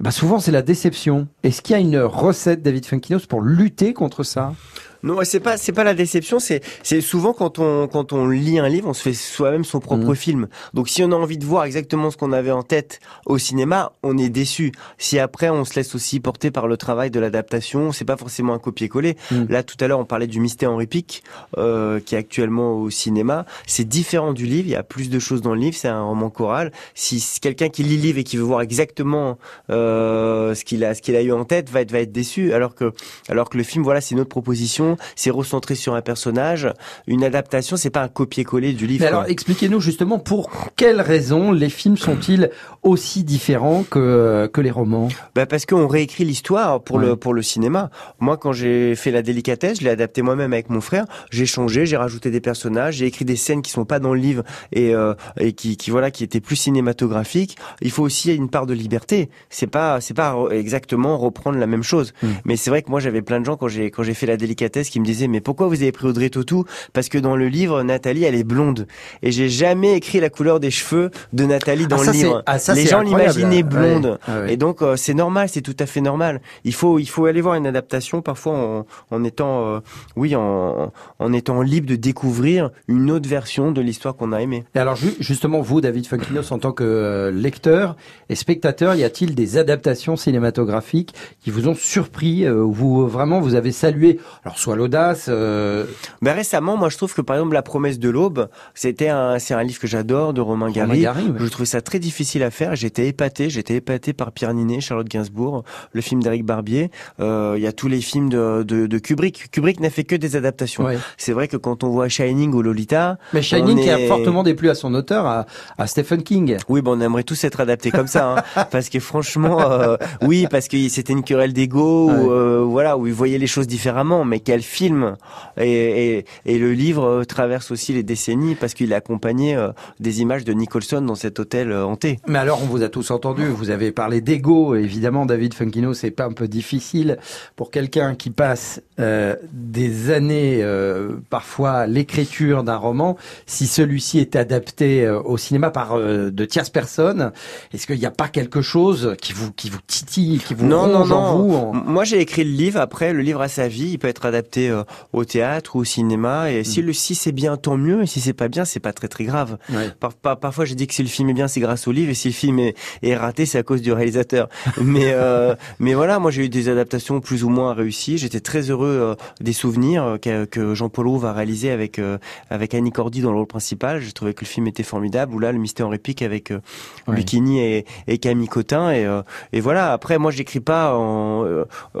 bah 0.00 0.10
souvent 0.10 0.38
c'est 0.38 0.52
la 0.52 0.62
déception. 0.62 1.28
Est-ce 1.42 1.62
qu'il 1.62 1.74
y 1.74 1.76
a 1.76 1.80
une 1.82 1.98
recette, 1.98 2.62
David 2.62 2.86
Funkinos, 2.86 3.26
pour 3.26 3.40
lutter 3.40 3.92
contre 3.92 4.22
ça? 4.22 4.52
Non, 5.02 5.18
c'est 5.24 5.40
pas 5.40 5.56
c'est 5.56 5.72
pas 5.72 5.84
la 5.84 5.94
déception, 5.94 6.38
c'est 6.38 6.62
c'est 6.82 7.00
souvent 7.00 7.32
quand 7.32 7.58
on 7.58 7.88
quand 7.88 8.12
on 8.12 8.28
lit 8.28 8.58
un 8.58 8.68
livre, 8.68 8.88
on 8.88 8.94
se 8.94 9.02
fait 9.02 9.14
soi-même 9.14 9.64
son 9.64 9.80
propre 9.80 10.14
film. 10.14 10.48
Donc 10.74 10.88
si 10.88 11.02
on 11.02 11.12
a 11.12 11.14
envie 11.14 11.38
de 11.38 11.44
voir 11.44 11.64
exactement 11.64 12.10
ce 12.10 12.16
qu'on 12.16 12.32
avait 12.32 12.50
en 12.50 12.62
tête 12.62 13.00
au 13.24 13.38
cinéma, 13.38 13.92
on 14.02 14.18
est 14.18 14.28
déçu. 14.28 14.72
Si 14.98 15.18
après 15.18 15.48
on 15.48 15.64
se 15.64 15.74
laisse 15.74 15.94
aussi 15.94 16.20
porter 16.20 16.50
par 16.50 16.68
le 16.68 16.76
travail 16.76 17.10
de 17.10 17.20
l'adaptation, 17.20 17.92
c'est 17.92 18.04
pas 18.04 18.16
forcément 18.16 18.54
un 18.54 18.58
copier-coller. 18.58 19.16
Là 19.48 19.62
tout 19.62 19.76
à 19.80 19.88
l'heure 19.88 19.98
on 19.98 20.04
parlait 20.04 20.26
du 20.26 20.40
Mystère 20.40 20.72
Henri 20.72 20.86
Pic 20.86 21.22
euh, 21.58 22.00
qui 22.00 22.14
est 22.14 22.18
actuellement 22.18 22.74
au 22.74 22.90
cinéma, 22.90 23.46
c'est 23.66 23.86
différent 23.86 24.32
du 24.32 24.46
livre, 24.46 24.68
il 24.68 24.72
y 24.72 24.76
a 24.76 24.82
plus 24.82 25.10
de 25.10 25.18
choses 25.18 25.42
dans 25.42 25.54
le 25.54 25.60
livre, 25.60 25.76
c'est 25.76 25.88
un 25.88 26.02
roman 26.02 26.30
choral. 26.30 26.72
Si 26.94 27.22
quelqu'un 27.40 27.68
qui 27.68 27.82
lit 27.82 27.96
le 27.96 28.02
livre 28.02 28.18
et 28.18 28.24
qui 28.24 28.36
veut 28.36 28.42
voir 28.42 28.60
exactement 28.60 29.38
euh, 29.70 30.54
ce 30.54 30.64
qu'il 30.64 30.84
a 30.84 30.94
ce 30.94 31.02
qu'il 31.02 31.16
a 31.16 31.22
eu 31.22 31.32
en 31.32 31.44
tête 31.44 31.70
va 31.70 31.80
être 31.80 31.92
va 31.92 32.00
être 32.00 32.12
déçu 32.12 32.52
alors 32.52 32.74
que 32.74 32.92
alors 33.28 33.48
que 33.50 33.56
le 33.56 33.64
film 33.64 33.84
voilà, 33.84 34.00
c'est 34.00 34.14
une 34.14 34.20
autre 34.20 34.30
proposition, 34.30 34.85
c'est 35.16 35.30
recentré 35.30 35.74
sur 35.74 35.94
un 35.94 36.02
personnage, 36.02 36.68
une 37.06 37.24
adaptation, 37.24 37.76
c'est 37.76 37.90
pas 37.90 38.02
un 38.02 38.08
copier-coller 38.08 38.72
du 38.72 38.86
livre. 38.86 39.02
Mais 39.02 39.08
alors 39.08 39.24
expliquez-nous 39.26 39.80
justement 39.80 40.18
pour 40.18 40.50
quelles 40.76 41.00
raisons 41.00 41.52
les 41.52 41.70
films 41.70 41.96
sont-ils 41.96 42.50
aussi 42.82 43.24
différents 43.24 43.82
que, 43.82 44.48
que 44.52 44.60
les 44.60 44.70
romans? 44.70 45.08
Bah 45.34 45.46
parce 45.46 45.66
qu'on 45.66 45.88
réécrit 45.88 46.24
l'histoire 46.24 46.82
pour 46.82 46.98
le 46.98 47.16
pour 47.16 47.34
le 47.34 47.42
cinéma. 47.42 47.90
Moi, 48.20 48.36
quand 48.36 48.52
j'ai 48.52 48.94
fait 48.94 49.10
la 49.10 49.22
délicatesse, 49.22 49.80
je 49.80 49.84
l'ai 49.84 49.90
adapté 49.90 50.22
moi-même 50.22 50.52
avec 50.52 50.70
mon 50.70 50.80
frère. 50.80 51.06
J'ai 51.30 51.46
changé, 51.46 51.86
j'ai 51.86 51.96
rajouté 51.96 52.30
des 52.30 52.40
personnages, 52.40 52.96
j'ai 52.96 53.06
écrit 53.06 53.24
des 53.24 53.36
scènes 53.36 53.62
qui 53.62 53.70
sont 53.70 53.84
pas 53.84 53.98
dans 53.98 54.14
le 54.14 54.20
livre 54.20 54.42
et 54.72 54.94
euh, 54.94 55.14
et 55.40 55.52
qui 55.52 55.76
qui 55.76 55.90
voilà 55.90 56.10
qui 56.10 56.22
étaient 56.24 56.40
plus 56.40 56.56
cinématographiques. 56.56 57.56
Il 57.80 57.90
faut 57.90 58.02
aussi 58.02 58.34
une 58.34 58.50
part 58.50 58.66
de 58.66 58.74
liberté. 58.74 59.30
C'est 59.50 59.66
pas 59.66 60.00
c'est 60.00 60.14
pas 60.14 60.36
exactement 60.50 61.18
reprendre 61.18 61.58
la 61.58 61.66
même 61.66 61.82
chose. 61.82 62.12
Mais 62.44 62.56
c'est 62.56 62.70
vrai 62.70 62.82
que 62.82 62.90
moi 62.90 63.00
j'avais 63.00 63.22
plein 63.22 63.40
de 63.40 63.46
gens 63.46 63.56
quand 63.56 63.68
j'ai 63.68 63.90
quand 63.90 64.02
j'ai 64.02 64.14
fait 64.14 64.26
la 64.26 64.36
délicatesse 64.36 64.75
qui 64.84 65.00
me 65.00 65.04
disait 65.04 65.28
mais 65.28 65.40
pourquoi 65.40 65.66
vous 65.66 65.82
avez 65.82 65.92
pris 65.92 66.06
Audrey 66.06 66.30
Tautou? 66.30 66.64
Parce 66.92 67.08
que 67.08 67.18
dans 67.18 67.36
le 67.36 67.48
livre, 67.48 67.82
Nathalie, 67.82 68.24
elle 68.24 68.34
est 68.34 68.44
blonde. 68.44 68.86
Et 69.22 69.32
j'ai 69.32 69.48
jamais 69.48 69.94
écrit 69.94 70.20
la 70.20 70.30
couleur 70.30 70.60
des 70.60 70.70
cheveux 70.70 71.10
de 71.32 71.44
Nathalie 71.44 71.86
dans 71.86 71.96
Ah, 71.96 72.04
ça, 72.04 72.12
le 72.12 72.18
livre. 72.18 72.42
ah, 72.46 72.58
ça, 72.58 72.74
Les 72.74 72.86
gens 72.86 73.00
l'imaginaient 73.00 73.56
Ouais. 73.56 73.62
blonde. 73.62 74.18
Ouais. 74.28 74.52
Et 74.52 74.56
donc 74.56 74.82
euh, 74.82 74.96
c'est 74.96 75.14
normal, 75.14 75.48
c'est 75.48 75.62
tout 75.62 75.76
à 75.78 75.86
fait 75.86 76.00
normal. 76.00 76.40
Il 76.64 76.74
faut 76.74 76.98
il 76.98 77.06
faut 77.06 77.26
aller 77.26 77.40
voir 77.40 77.54
une 77.54 77.66
adaptation 77.66 78.22
parfois 78.22 78.52
en, 78.54 78.86
en 79.10 79.24
étant 79.24 79.66
euh, 79.66 79.80
oui 80.16 80.34
en, 80.36 80.92
en 81.18 81.32
étant 81.32 81.62
libre 81.62 81.86
de 81.88 81.96
découvrir 81.96 82.70
une 82.88 83.10
autre 83.10 83.28
version 83.28 83.72
de 83.72 83.80
l'histoire 83.80 84.16
qu'on 84.16 84.32
a 84.32 84.40
aimée. 84.42 84.64
Et 84.74 84.78
alors 84.78 84.96
ju- 84.96 85.14
justement, 85.20 85.60
vous, 85.60 85.80
David 85.80 86.06
Funkinos, 86.06 86.52
en 86.52 86.58
tant 86.58 86.72
que 86.72 86.84
euh, 86.84 87.30
lecteur 87.30 87.96
et 88.28 88.34
spectateur, 88.34 88.94
y 88.94 89.04
a-t-il 89.04 89.34
des 89.34 89.56
adaptations 89.58 90.16
cinématographiques 90.16 91.14
qui 91.40 91.50
vous 91.50 91.68
ont 91.68 91.74
surpris, 91.74 92.44
euh, 92.44 92.62
vous 92.62 93.06
vraiment 93.08 93.40
vous 93.40 93.54
avez 93.54 93.72
salué, 93.72 94.18
alors 94.44 94.58
soit 94.66 94.74
l'audace, 94.76 95.26
euh, 95.28 95.84
Ben 96.22 96.32
récemment, 96.34 96.76
moi 96.76 96.88
je 96.88 96.96
trouve 96.96 97.14
que 97.14 97.20
par 97.20 97.36
exemple 97.36 97.54
La 97.54 97.62
promesse 97.62 98.00
de 98.00 98.10
l'aube, 98.10 98.48
c'était 98.74 99.08
un 99.08 99.38
c'est 99.38 99.54
un 99.54 99.62
livre 99.62 99.78
que 99.78 99.86
j'adore 99.86 100.32
de 100.34 100.40
Romain 100.40 100.70
Gary. 100.72 101.00
Gary, 101.02 101.22
ouais. 101.26 101.38
Je 101.38 101.46
trouvais 101.46 101.66
ça 101.66 101.80
très 101.80 102.00
difficile 102.00 102.42
à 102.42 102.50
faire. 102.50 102.74
J'étais 102.74 103.06
épaté, 103.06 103.48
j'étais 103.48 103.74
épaté 103.76 104.12
par 104.12 104.32
Pierre 104.32 104.52
Ninet, 104.54 104.80
Charlotte 104.80 105.06
Gainsbourg, 105.08 105.62
le 105.92 106.00
film 106.00 106.20
d'Éric 106.22 106.44
Barbier. 106.44 106.90
Euh, 107.20 107.54
Il 107.56 107.62
y 107.62 107.66
a 107.68 107.72
tous 107.72 107.86
les 107.86 108.00
films 108.00 108.28
de, 108.28 108.64
de, 108.64 108.86
de 108.88 108.98
Kubrick. 108.98 109.50
Kubrick 109.52 109.78
n'a 109.78 109.88
fait 109.90 110.02
que 110.04 110.16
des 110.16 110.34
adaptations. 110.34 110.84
Ouais. 110.84 110.98
C'est 111.16 111.32
vrai 111.32 111.46
que 111.46 111.56
quand 111.56 111.84
on 111.84 111.90
voit 111.90 112.08
Shining 112.08 112.52
ou 112.52 112.60
Lolita, 112.62 113.18
mais 113.32 113.42
Shining 113.42 113.78
on 113.78 113.82
qui 113.82 113.88
a 113.90 114.00
est- 114.00 114.08
fortement 114.08 114.42
déplu 114.42 114.68
à 114.68 114.74
son 114.74 114.92
auteur, 114.94 115.26
à, 115.26 115.46
à 115.78 115.86
Stephen 115.86 116.22
King. 116.24 116.56
Oui, 116.68 116.80
bon, 116.82 116.98
on 116.98 117.00
aimerait 117.00 117.22
tous 117.22 117.44
être 117.44 117.60
adaptés 117.60 117.92
comme 117.92 118.08
ça, 118.08 118.36
hein, 118.56 118.64
parce 118.72 118.88
que 118.88 118.98
franchement, 118.98 119.60
euh, 119.70 119.96
oui, 120.22 120.46
parce 120.50 120.66
que 120.68 120.76
c'était 120.88 121.12
une 121.12 121.22
querelle 121.22 121.52
d'ego, 121.52 122.10
Ouais. 122.10 122.14
où, 122.18 122.30
euh, 122.32 122.64
voilà, 122.66 122.96
où 122.98 123.06
ils 123.06 123.12
voyaient 123.14 123.38
les 123.38 123.46
choses 123.46 123.66
différemment. 123.68 124.24
Mais 124.24 124.40
quel 124.56 124.62
film 124.62 125.16
Et, 125.58 126.16
et, 126.18 126.24
et 126.46 126.58
le 126.58 126.72
livre 126.72 127.04
euh, 127.04 127.24
traverse 127.24 127.70
aussi 127.70 127.92
les 127.92 128.02
décennies 128.02 128.54
parce 128.54 128.72
qu'il 128.72 128.94
a 128.94 128.96
accompagné 128.96 129.54
euh, 129.54 129.68
des 130.00 130.22
images 130.22 130.44
de 130.44 130.52
Nicholson 130.54 131.02
dans 131.02 131.14
cet 131.14 131.38
hôtel 131.38 131.70
euh, 131.72 131.84
hanté. 131.84 132.20
Mais 132.26 132.38
alors, 132.38 132.62
on 132.62 132.66
vous 132.66 132.82
a 132.82 132.88
tous 132.88 133.10
entendu, 133.10 133.44
vous 133.44 133.68
avez 133.68 133.92
parlé 133.92 134.22
d'ego, 134.22 134.74
évidemment, 134.74 135.26
David 135.26 135.52
Funkino, 135.52 135.92
c'est 135.92 136.10
pas 136.10 136.24
un 136.24 136.32
peu 136.32 136.48
difficile 136.48 137.18
pour 137.54 137.70
quelqu'un 137.70 138.14
qui 138.14 138.30
passe 138.30 138.80
euh, 138.98 139.36
des 139.52 140.10
années, 140.10 140.60
euh, 140.62 141.16
parfois, 141.28 141.72
à 141.72 141.86
l'écriture 141.86 142.62
d'un 142.64 142.76
roman, 142.76 143.18
si 143.44 143.66
celui-ci 143.66 144.20
est 144.20 144.36
adapté 144.36 145.04
euh, 145.04 145.20
au 145.20 145.36
cinéma 145.36 145.70
par 145.70 145.98
de 145.98 146.44
tierces 146.46 146.70
personnes, 146.70 147.32
est-ce 147.74 147.86
qu'il 147.86 147.98
n'y 147.98 148.06
a 148.06 148.10
pas 148.10 148.28
quelque 148.28 148.62
chose 148.62 149.16
qui 149.20 149.34
vous, 149.34 149.52
qui 149.52 149.68
vous 149.68 149.80
titille, 149.86 150.38
qui 150.38 150.54
vous 150.54 150.64
non, 150.66 150.86
non, 150.86 151.00
en 151.02 151.06
non. 151.06 151.36
vous 151.42 151.54
en- 151.54 151.74
M- 151.74 151.82
Moi, 151.86 152.04
j'ai 152.04 152.20
écrit 152.20 152.44
le 152.44 152.50
livre. 152.52 152.80
Après, 152.80 153.12
le 153.12 153.20
livre 153.20 153.42
a 153.42 153.48
sa 153.48 153.68
vie. 153.68 153.90
Il 153.92 153.98
peut 153.98 154.06
être 154.08 154.24
adapté 154.26 154.45
euh, 154.56 154.84
au 155.12 155.24
théâtre 155.24 155.76
ou 155.76 155.80
au 155.80 155.84
cinéma. 155.84 156.50
Et 156.50 156.60
Mm. 156.60 156.64
si 156.64 156.82
le 156.82 156.92
si 156.92 157.14
c'est 157.14 157.32
bien, 157.32 157.56
tant 157.56 157.76
mieux. 157.76 158.02
Et 158.02 158.06
si 158.06 158.20
c'est 158.20 158.32
pas 158.32 158.48
bien, 158.48 158.64
c'est 158.64 158.80
pas 158.80 158.92
très 158.92 159.08
très 159.08 159.24
grave. 159.24 159.58
Ouais. 159.70 159.90
Par- 160.00 160.14
par- 160.14 160.38
parfois, 160.38 160.64
j'ai 160.64 160.74
dit 160.74 160.86
que 160.86 160.94
si 160.94 161.02
le 161.02 161.08
film 161.08 161.28
est 161.30 161.34
bien, 161.34 161.48
c'est 161.48 161.60
grâce 161.60 161.86
au 161.88 161.92
livre. 161.92 162.10
Et 162.10 162.14
si 162.14 162.28
le 162.28 162.34
film 162.34 162.58
est, 162.58 162.74
est 163.02 163.16
raté, 163.16 163.46
c'est 163.46 163.58
à 163.58 163.62
cause 163.62 163.82
du 163.82 163.92
réalisateur. 163.92 164.48
mais 164.80 165.10
euh, 165.12 165.54
mais 165.78 165.94
voilà, 165.94 166.18
moi, 166.18 166.30
j'ai 166.30 166.44
eu 166.44 166.48
des 166.48 166.68
adaptations 166.68 167.20
plus 167.20 167.44
ou 167.44 167.48
moins 167.48 167.74
réussies. 167.74 168.18
J'étais 168.18 168.40
très 168.40 168.70
heureux 168.70 168.88
euh, 168.88 169.14
des 169.40 169.52
souvenirs 169.52 170.04
euh, 170.04 170.16
que, 170.18 170.44
que 170.44 170.74
Jean-Paul 170.74 171.06
Rouve 171.06 171.24
a 171.26 171.32
réalisé 171.32 171.70
avec 171.70 172.00
avec 172.50 172.74
Annie 172.74 172.92
Cordy 172.92 173.20
dans 173.20 173.30
le 173.30 173.36
rôle 173.38 173.46
principal. 173.46 174.00
J'ai 174.00 174.12
trouvé 174.12 174.34
que 174.34 174.44
le 174.44 174.48
film 174.48 174.66
était 174.66 174.82
formidable. 174.82 175.34
Ou 175.34 175.38
là, 175.38 175.52
le 175.52 175.58
mystère 175.58 175.92
épique 175.92 176.22
avec 176.22 176.50
euh, 176.50 176.60
Ouais. 177.08 177.16
Lucchini 177.16 177.60
et, 177.60 177.86
et 178.08 178.18
Camille 178.18 178.48
Cotin. 178.48 178.90
Et, 178.92 179.06
et 179.52 179.60
voilà. 179.60 179.92
Après, 179.92 180.18
moi, 180.18 180.30
j'écris 180.32 180.60
pas 180.60 180.94
en, 180.96 181.44
en, 181.94 181.98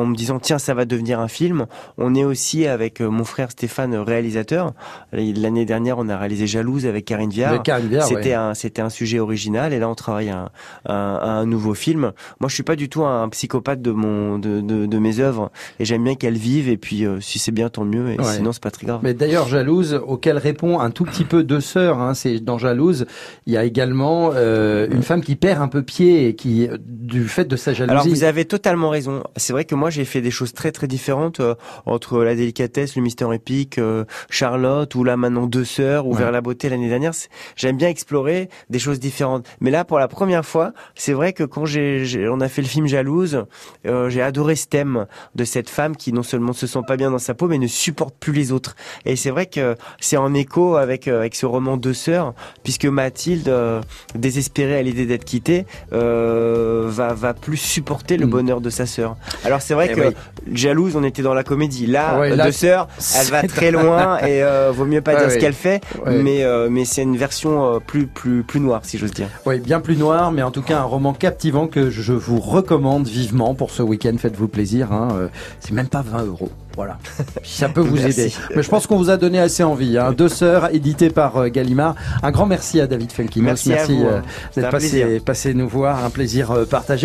en 0.00 0.06
me 0.06 0.16
disant 0.16 0.38
tiens, 0.38 0.58
ça 0.58 0.72
va 0.74 0.84
devenir 0.86 1.20
un 1.20 1.28
film. 1.28 1.66
On 1.96 2.14
est 2.14 2.24
aussi 2.24 2.66
avec 2.66 3.00
euh, 3.00 3.08
mon 3.08 3.24
frère 3.24 3.50
Stéphane, 3.50 3.94
euh, 3.94 4.02
réalisateur. 4.02 4.72
L'année 5.12 5.64
dernière, 5.64 5.98
on 5.98 6.08
a 6.08 6.16
réalisé 6.16 6.46
Jalouse 6.46 6.86
avec 6.86 7.04
Karine 7.04 7.30
Viard. 7.30 7.62
Viard, 7.64 8.02
C'était 8.04 8.20
ouais. 8.30 8.34
un, 8.34 8.54
c'était 8.54 8.82
un 8.82 8.90
sujet 8.90 9.18
original. 9.18 9.72
Et 9.72 9.78
là, 9.78 9.88
on 9.88 9.94
travaille 9.94 10.30
un, 10.30 10.50
un, 10.86 10.94
un 10.94 11.46
nouveau 11.46 11.74
film. 11.74 12.12
Moi, 12.40 12.48
je 12.48 12.54
suis 12.54 12.62
pas 12.62 12.76
du 12.76 12.88
tout 12.88 13.04
un 13.04 13.28
psychopathe 13.28 13.82
de 13.82 13.90
mon, 13.90 14.38
de, 14.38 14.60
de, 14.60 14.86
de 14.86 14.98
mes 14.98 15.20
œuvres. 15.20 15.50
Et 15.80 15.84
j'aime 15.84 16.04
bien 16.04 16.14
qu'elles 16.14 16.36
vivent. 16.36 16.68
Et 16.68 16.76
puis, 16.76 17.04
euh, 17.04 17.20
si 17.20 17.38
c'est 17.38 17.52
bien, 17.52 17.68
tant 17.68 17.84
mieux. 17.84 18.10
Et 18.12 18.18
Ouais. 18.18 18.24
sinon, 18.34 18.52
c'est 18.52 18.62
pas 18.62 18.70
très 18.70 18.86
grave. 18.86 19.00
Mais 19.02 19.14
d'ailleurs, 19.14 19.48
Jalouse, 19.48 20.00
auquel 20.06 20.38
répond 20.38 20.80
un 20.80 20.90
tout 20.90 21.04
petit 21.04 21.24
peu 21.24 21.42
deux 21.44 21.60
sœurs. 21.60 21.98
Hein, 22.00 22.14
c'est 22.14 22.40
dans 22.40 22.58
Jalouse, 22.58 23.06
il 23.46 23.52
y 23.52 23.56
a 23.56 23.64
également 23.64 24.30
euh, 24.34 24.86
une 24.90 25.02
femme 25.02 25.22
qui 25.22 25.36
perd 25.36 25.60
un 25.62 25.68
peu 25.68 25.82
pied 25.82 26.28
et 26.28 26.34
qui, 26.34 26.68
du 26.86 27.26
fait 27.28 27.44
de 27.46 27.56
sa 27.56 27.72
jalousie. 27.72 27.90
Alors 27.92 28.06
vous 28.06 28.24
avez 28.24 28.44
totalement 28.44 28.90
raison. 28.90 29.22
C'est 29.36 29.52
vrai 29.52 29.64
que 29.64 29.74
moi 29.74 29.90
j'ai 29.90 30.04
fait 30.04 30.20
des 30.20 30.30
choses 30.30 30.52
très 30.52 30.72
très 30.72 30.86
différentes 30.86 31.40
euh, 31.40 31.54
entre 31.86 32.22
la 32.22 32.34
délicatesse, 32.34 32.96
le 32.96 33.02
mystère 33.02 33.32
épique, 33.32 33.78
euh, 33.78 34.04
Charlotte 34.30 34.94
ou 34.94 35.04
là 35.04 35.16
maintenant 35.16 35.46
deux 35.46 35.64
sœurs 35.64 36.06
ou 36.06 36.12
Ouais. 36.12 36.18
vers 36.18 36.32
la 36.32 36.40
beauté 36.40 36.68
l'année 36.68 36.88
dernière. 36.88 37.12
J'aime 37.56 37.76
bien 37.76 37.88
explorer 37.88 38.48
des 38.70 38.78
choses 38.78 38.98
différentes. 39.00 39.46
Mais 39.60 39.70
là 39.70 39.84
pour 39.84 39.98
la 39.98 40.08
première 40.08 40.44
fois, 40.44 40.72
c'est 40.94 41.12
vrai 41.12 41.32
que 41.32 41.44
quand 41.44 41.64
j'ai, 41.66 42.28
on 42.30 42.40
a 42.40 42.48
fait 42.48 42.62
le 42.62 42.68
film 42.68 42.86
Jalouse, 42.86 43.44
euh, 43.86 44.08
j'ai 44.10 44.22
adoré 44.22 44.56
ce 44.56 44.66
thème 44.66 45.06
de 45.34 45.44
cette 45.44 45.68
femme 45.70 45.96
qui 45.96 46.12
non 46.12 46.22
seulement 46.22 46.52
se 46.52 46.66
sent 46.66 46.80
pas 46.86 46.96
bien 46.96 47.10
dans 47.10 47.18
sa 47.18 47.34
peau 47.34 47.48
mais 47.48 47.58
ne 47.58 47.66
supporte 47.66 48.14
plus 48.18 48.32
les 48.32 48.52
autres. 48.52 48.76
Et 49.04 49.16
c'est 49.16 49.30
vrai 49.30 49.46
que 49.46 49.76
c'est 50.00 50.16
en 50.16 50.34
écho 50.34 50.76
avec 50.76 51.08
euh, 51.08 51.18
avec 51.20 51.34
ce 51.34 51.46
roman 51.46 51.76
Deux 51.76 51.94
sœurs 51.94 52.34
puisque 52.62 52.84
Mathilde 52.86 53.48
euh, 53.48 53.80
désespérée 54.14 54.76
à 54.78 54.82
l'idée 54.82 55.06
d'être 55.06 55.24
quittée 55.24 55.66
va 55.90 57.14
va 57.14 57.34
plus 57.34 57.56
supporter 57.56 58.16
le 58.16 58.26
Mm. 58.26 58.30
bonheur 58.30 58.60
de 58.60 58.70
sa 58.70 58.86
sœur. 58.86 59.16
Alors 59.44 59.62
c'est 59.62 59.74
vrai 59.74 59.88
Eh 59.90 59.94
que 59.94 60.08
oui. 60.08 60.14
jalouse, 60.52 60.96
on 60.96 61.02
était 61.04 61.22
dans 61.22 61.34
la 61.34 61.42
comédie. 61.44 61.57
Là, 61.86 62.18
Ouais, 62.18 62.34
là, 62.36 62.46
Deux 62.46 62.52
sœurs, 62.52 62.88
elle 63.20 63.26
va 63.28 63.42
très 63.42 63.70
loin 63.70 64.18
et 64.18 64.42
euh, 64.42 64.70
vaut 64.72 64.84
mieux 64.84 65.00
pas 65.00 65.12
Ouais, 65.12 65.18
dire 65.18 65.28
ouais. 65.28 65.34
ce 65.34 65.38
qu'elle 65.38 65.52
fait, 65.54 65.80
mais 66.06 66.44
euh, 66.44 66.68
mais 66.70 66.84
c'est 66.84 67.02
une 67.02 67.16
version 67.16 67.74
euh, 67.74 67.78
plus 67.78 68.06
plus 68.06 68.42
plus 68.42 68.60
noire 68.60 68.80
si 68.84 68.98
j'ose 68.98 69.12
dire. 69.12 69.28
Oui, 69.46 69.58
bien 69.60 69.80
plus 69.80 69.96
noir, 69.96 70.30
mais 70.32 70.42
en 70.42 70.50
tout 70.50 70.62
cas 70.62 70.78
un 70.78 70.82
roman 70.84 71.12
captivant 71.12 71.66
que 71.66 71.90
je 71.90 72.12
vous 72.12 72.38
recommande 72.40 73.06
vivement 73.06 73.54
pour 73.54 73.70
ce 73.70 73.82
week-end. 73.82 74.14
Faites-vous 74.18 74.48
plaisir. 74.48 74.92
Hein. 74.92 75.08
C'est 75.60 75.72
même 75.72 75.88
pas 75.88 76.02
20 76.02 76.24
euros. 76.24 76.50
Voilà. 76.76 76.96
Ça 77.42 77.68
peut 77.68 77.80
vous 77.80 77.96
Merci. 77.96 78.20
aider. 78.20 78.32
Mais 78.54 78.62
je 78.62 78.68
pense 78.68 78.86
qu'on 78.86 78.98
vous 78.98 79.10
a 79.10 79.16
donné 79.16 79.40
assez 79.40 79.64
envie. 79.64 79.98
Hein. 79.98 80.12
Deux 80.12 80.28
sœurs, 80.28 80.72
édité 80.72 81.10
par 81.10 81.50
Gallimard. 81.50 81.96
Un 82.22 82.30
grand 82.30 82.46
merci 82.46 82.80
à 82.80 82.86
David 82.86 83.10
Felkinos. 83.10 83.46
Merci 83.46 83.72
à 83.72 83.84
vous, 83.84 84.04
euh, 84.04 84.18
hein. 84.18 84.22
D'être 84.54 84.70
passé, 84.70 85.18
passé 85.20 85.54
nous 85.54 85.68
voir. 85.68 86.04
Un 86.04 86.10
plaisir 86.10 86.54
partagé. 86.70 86.96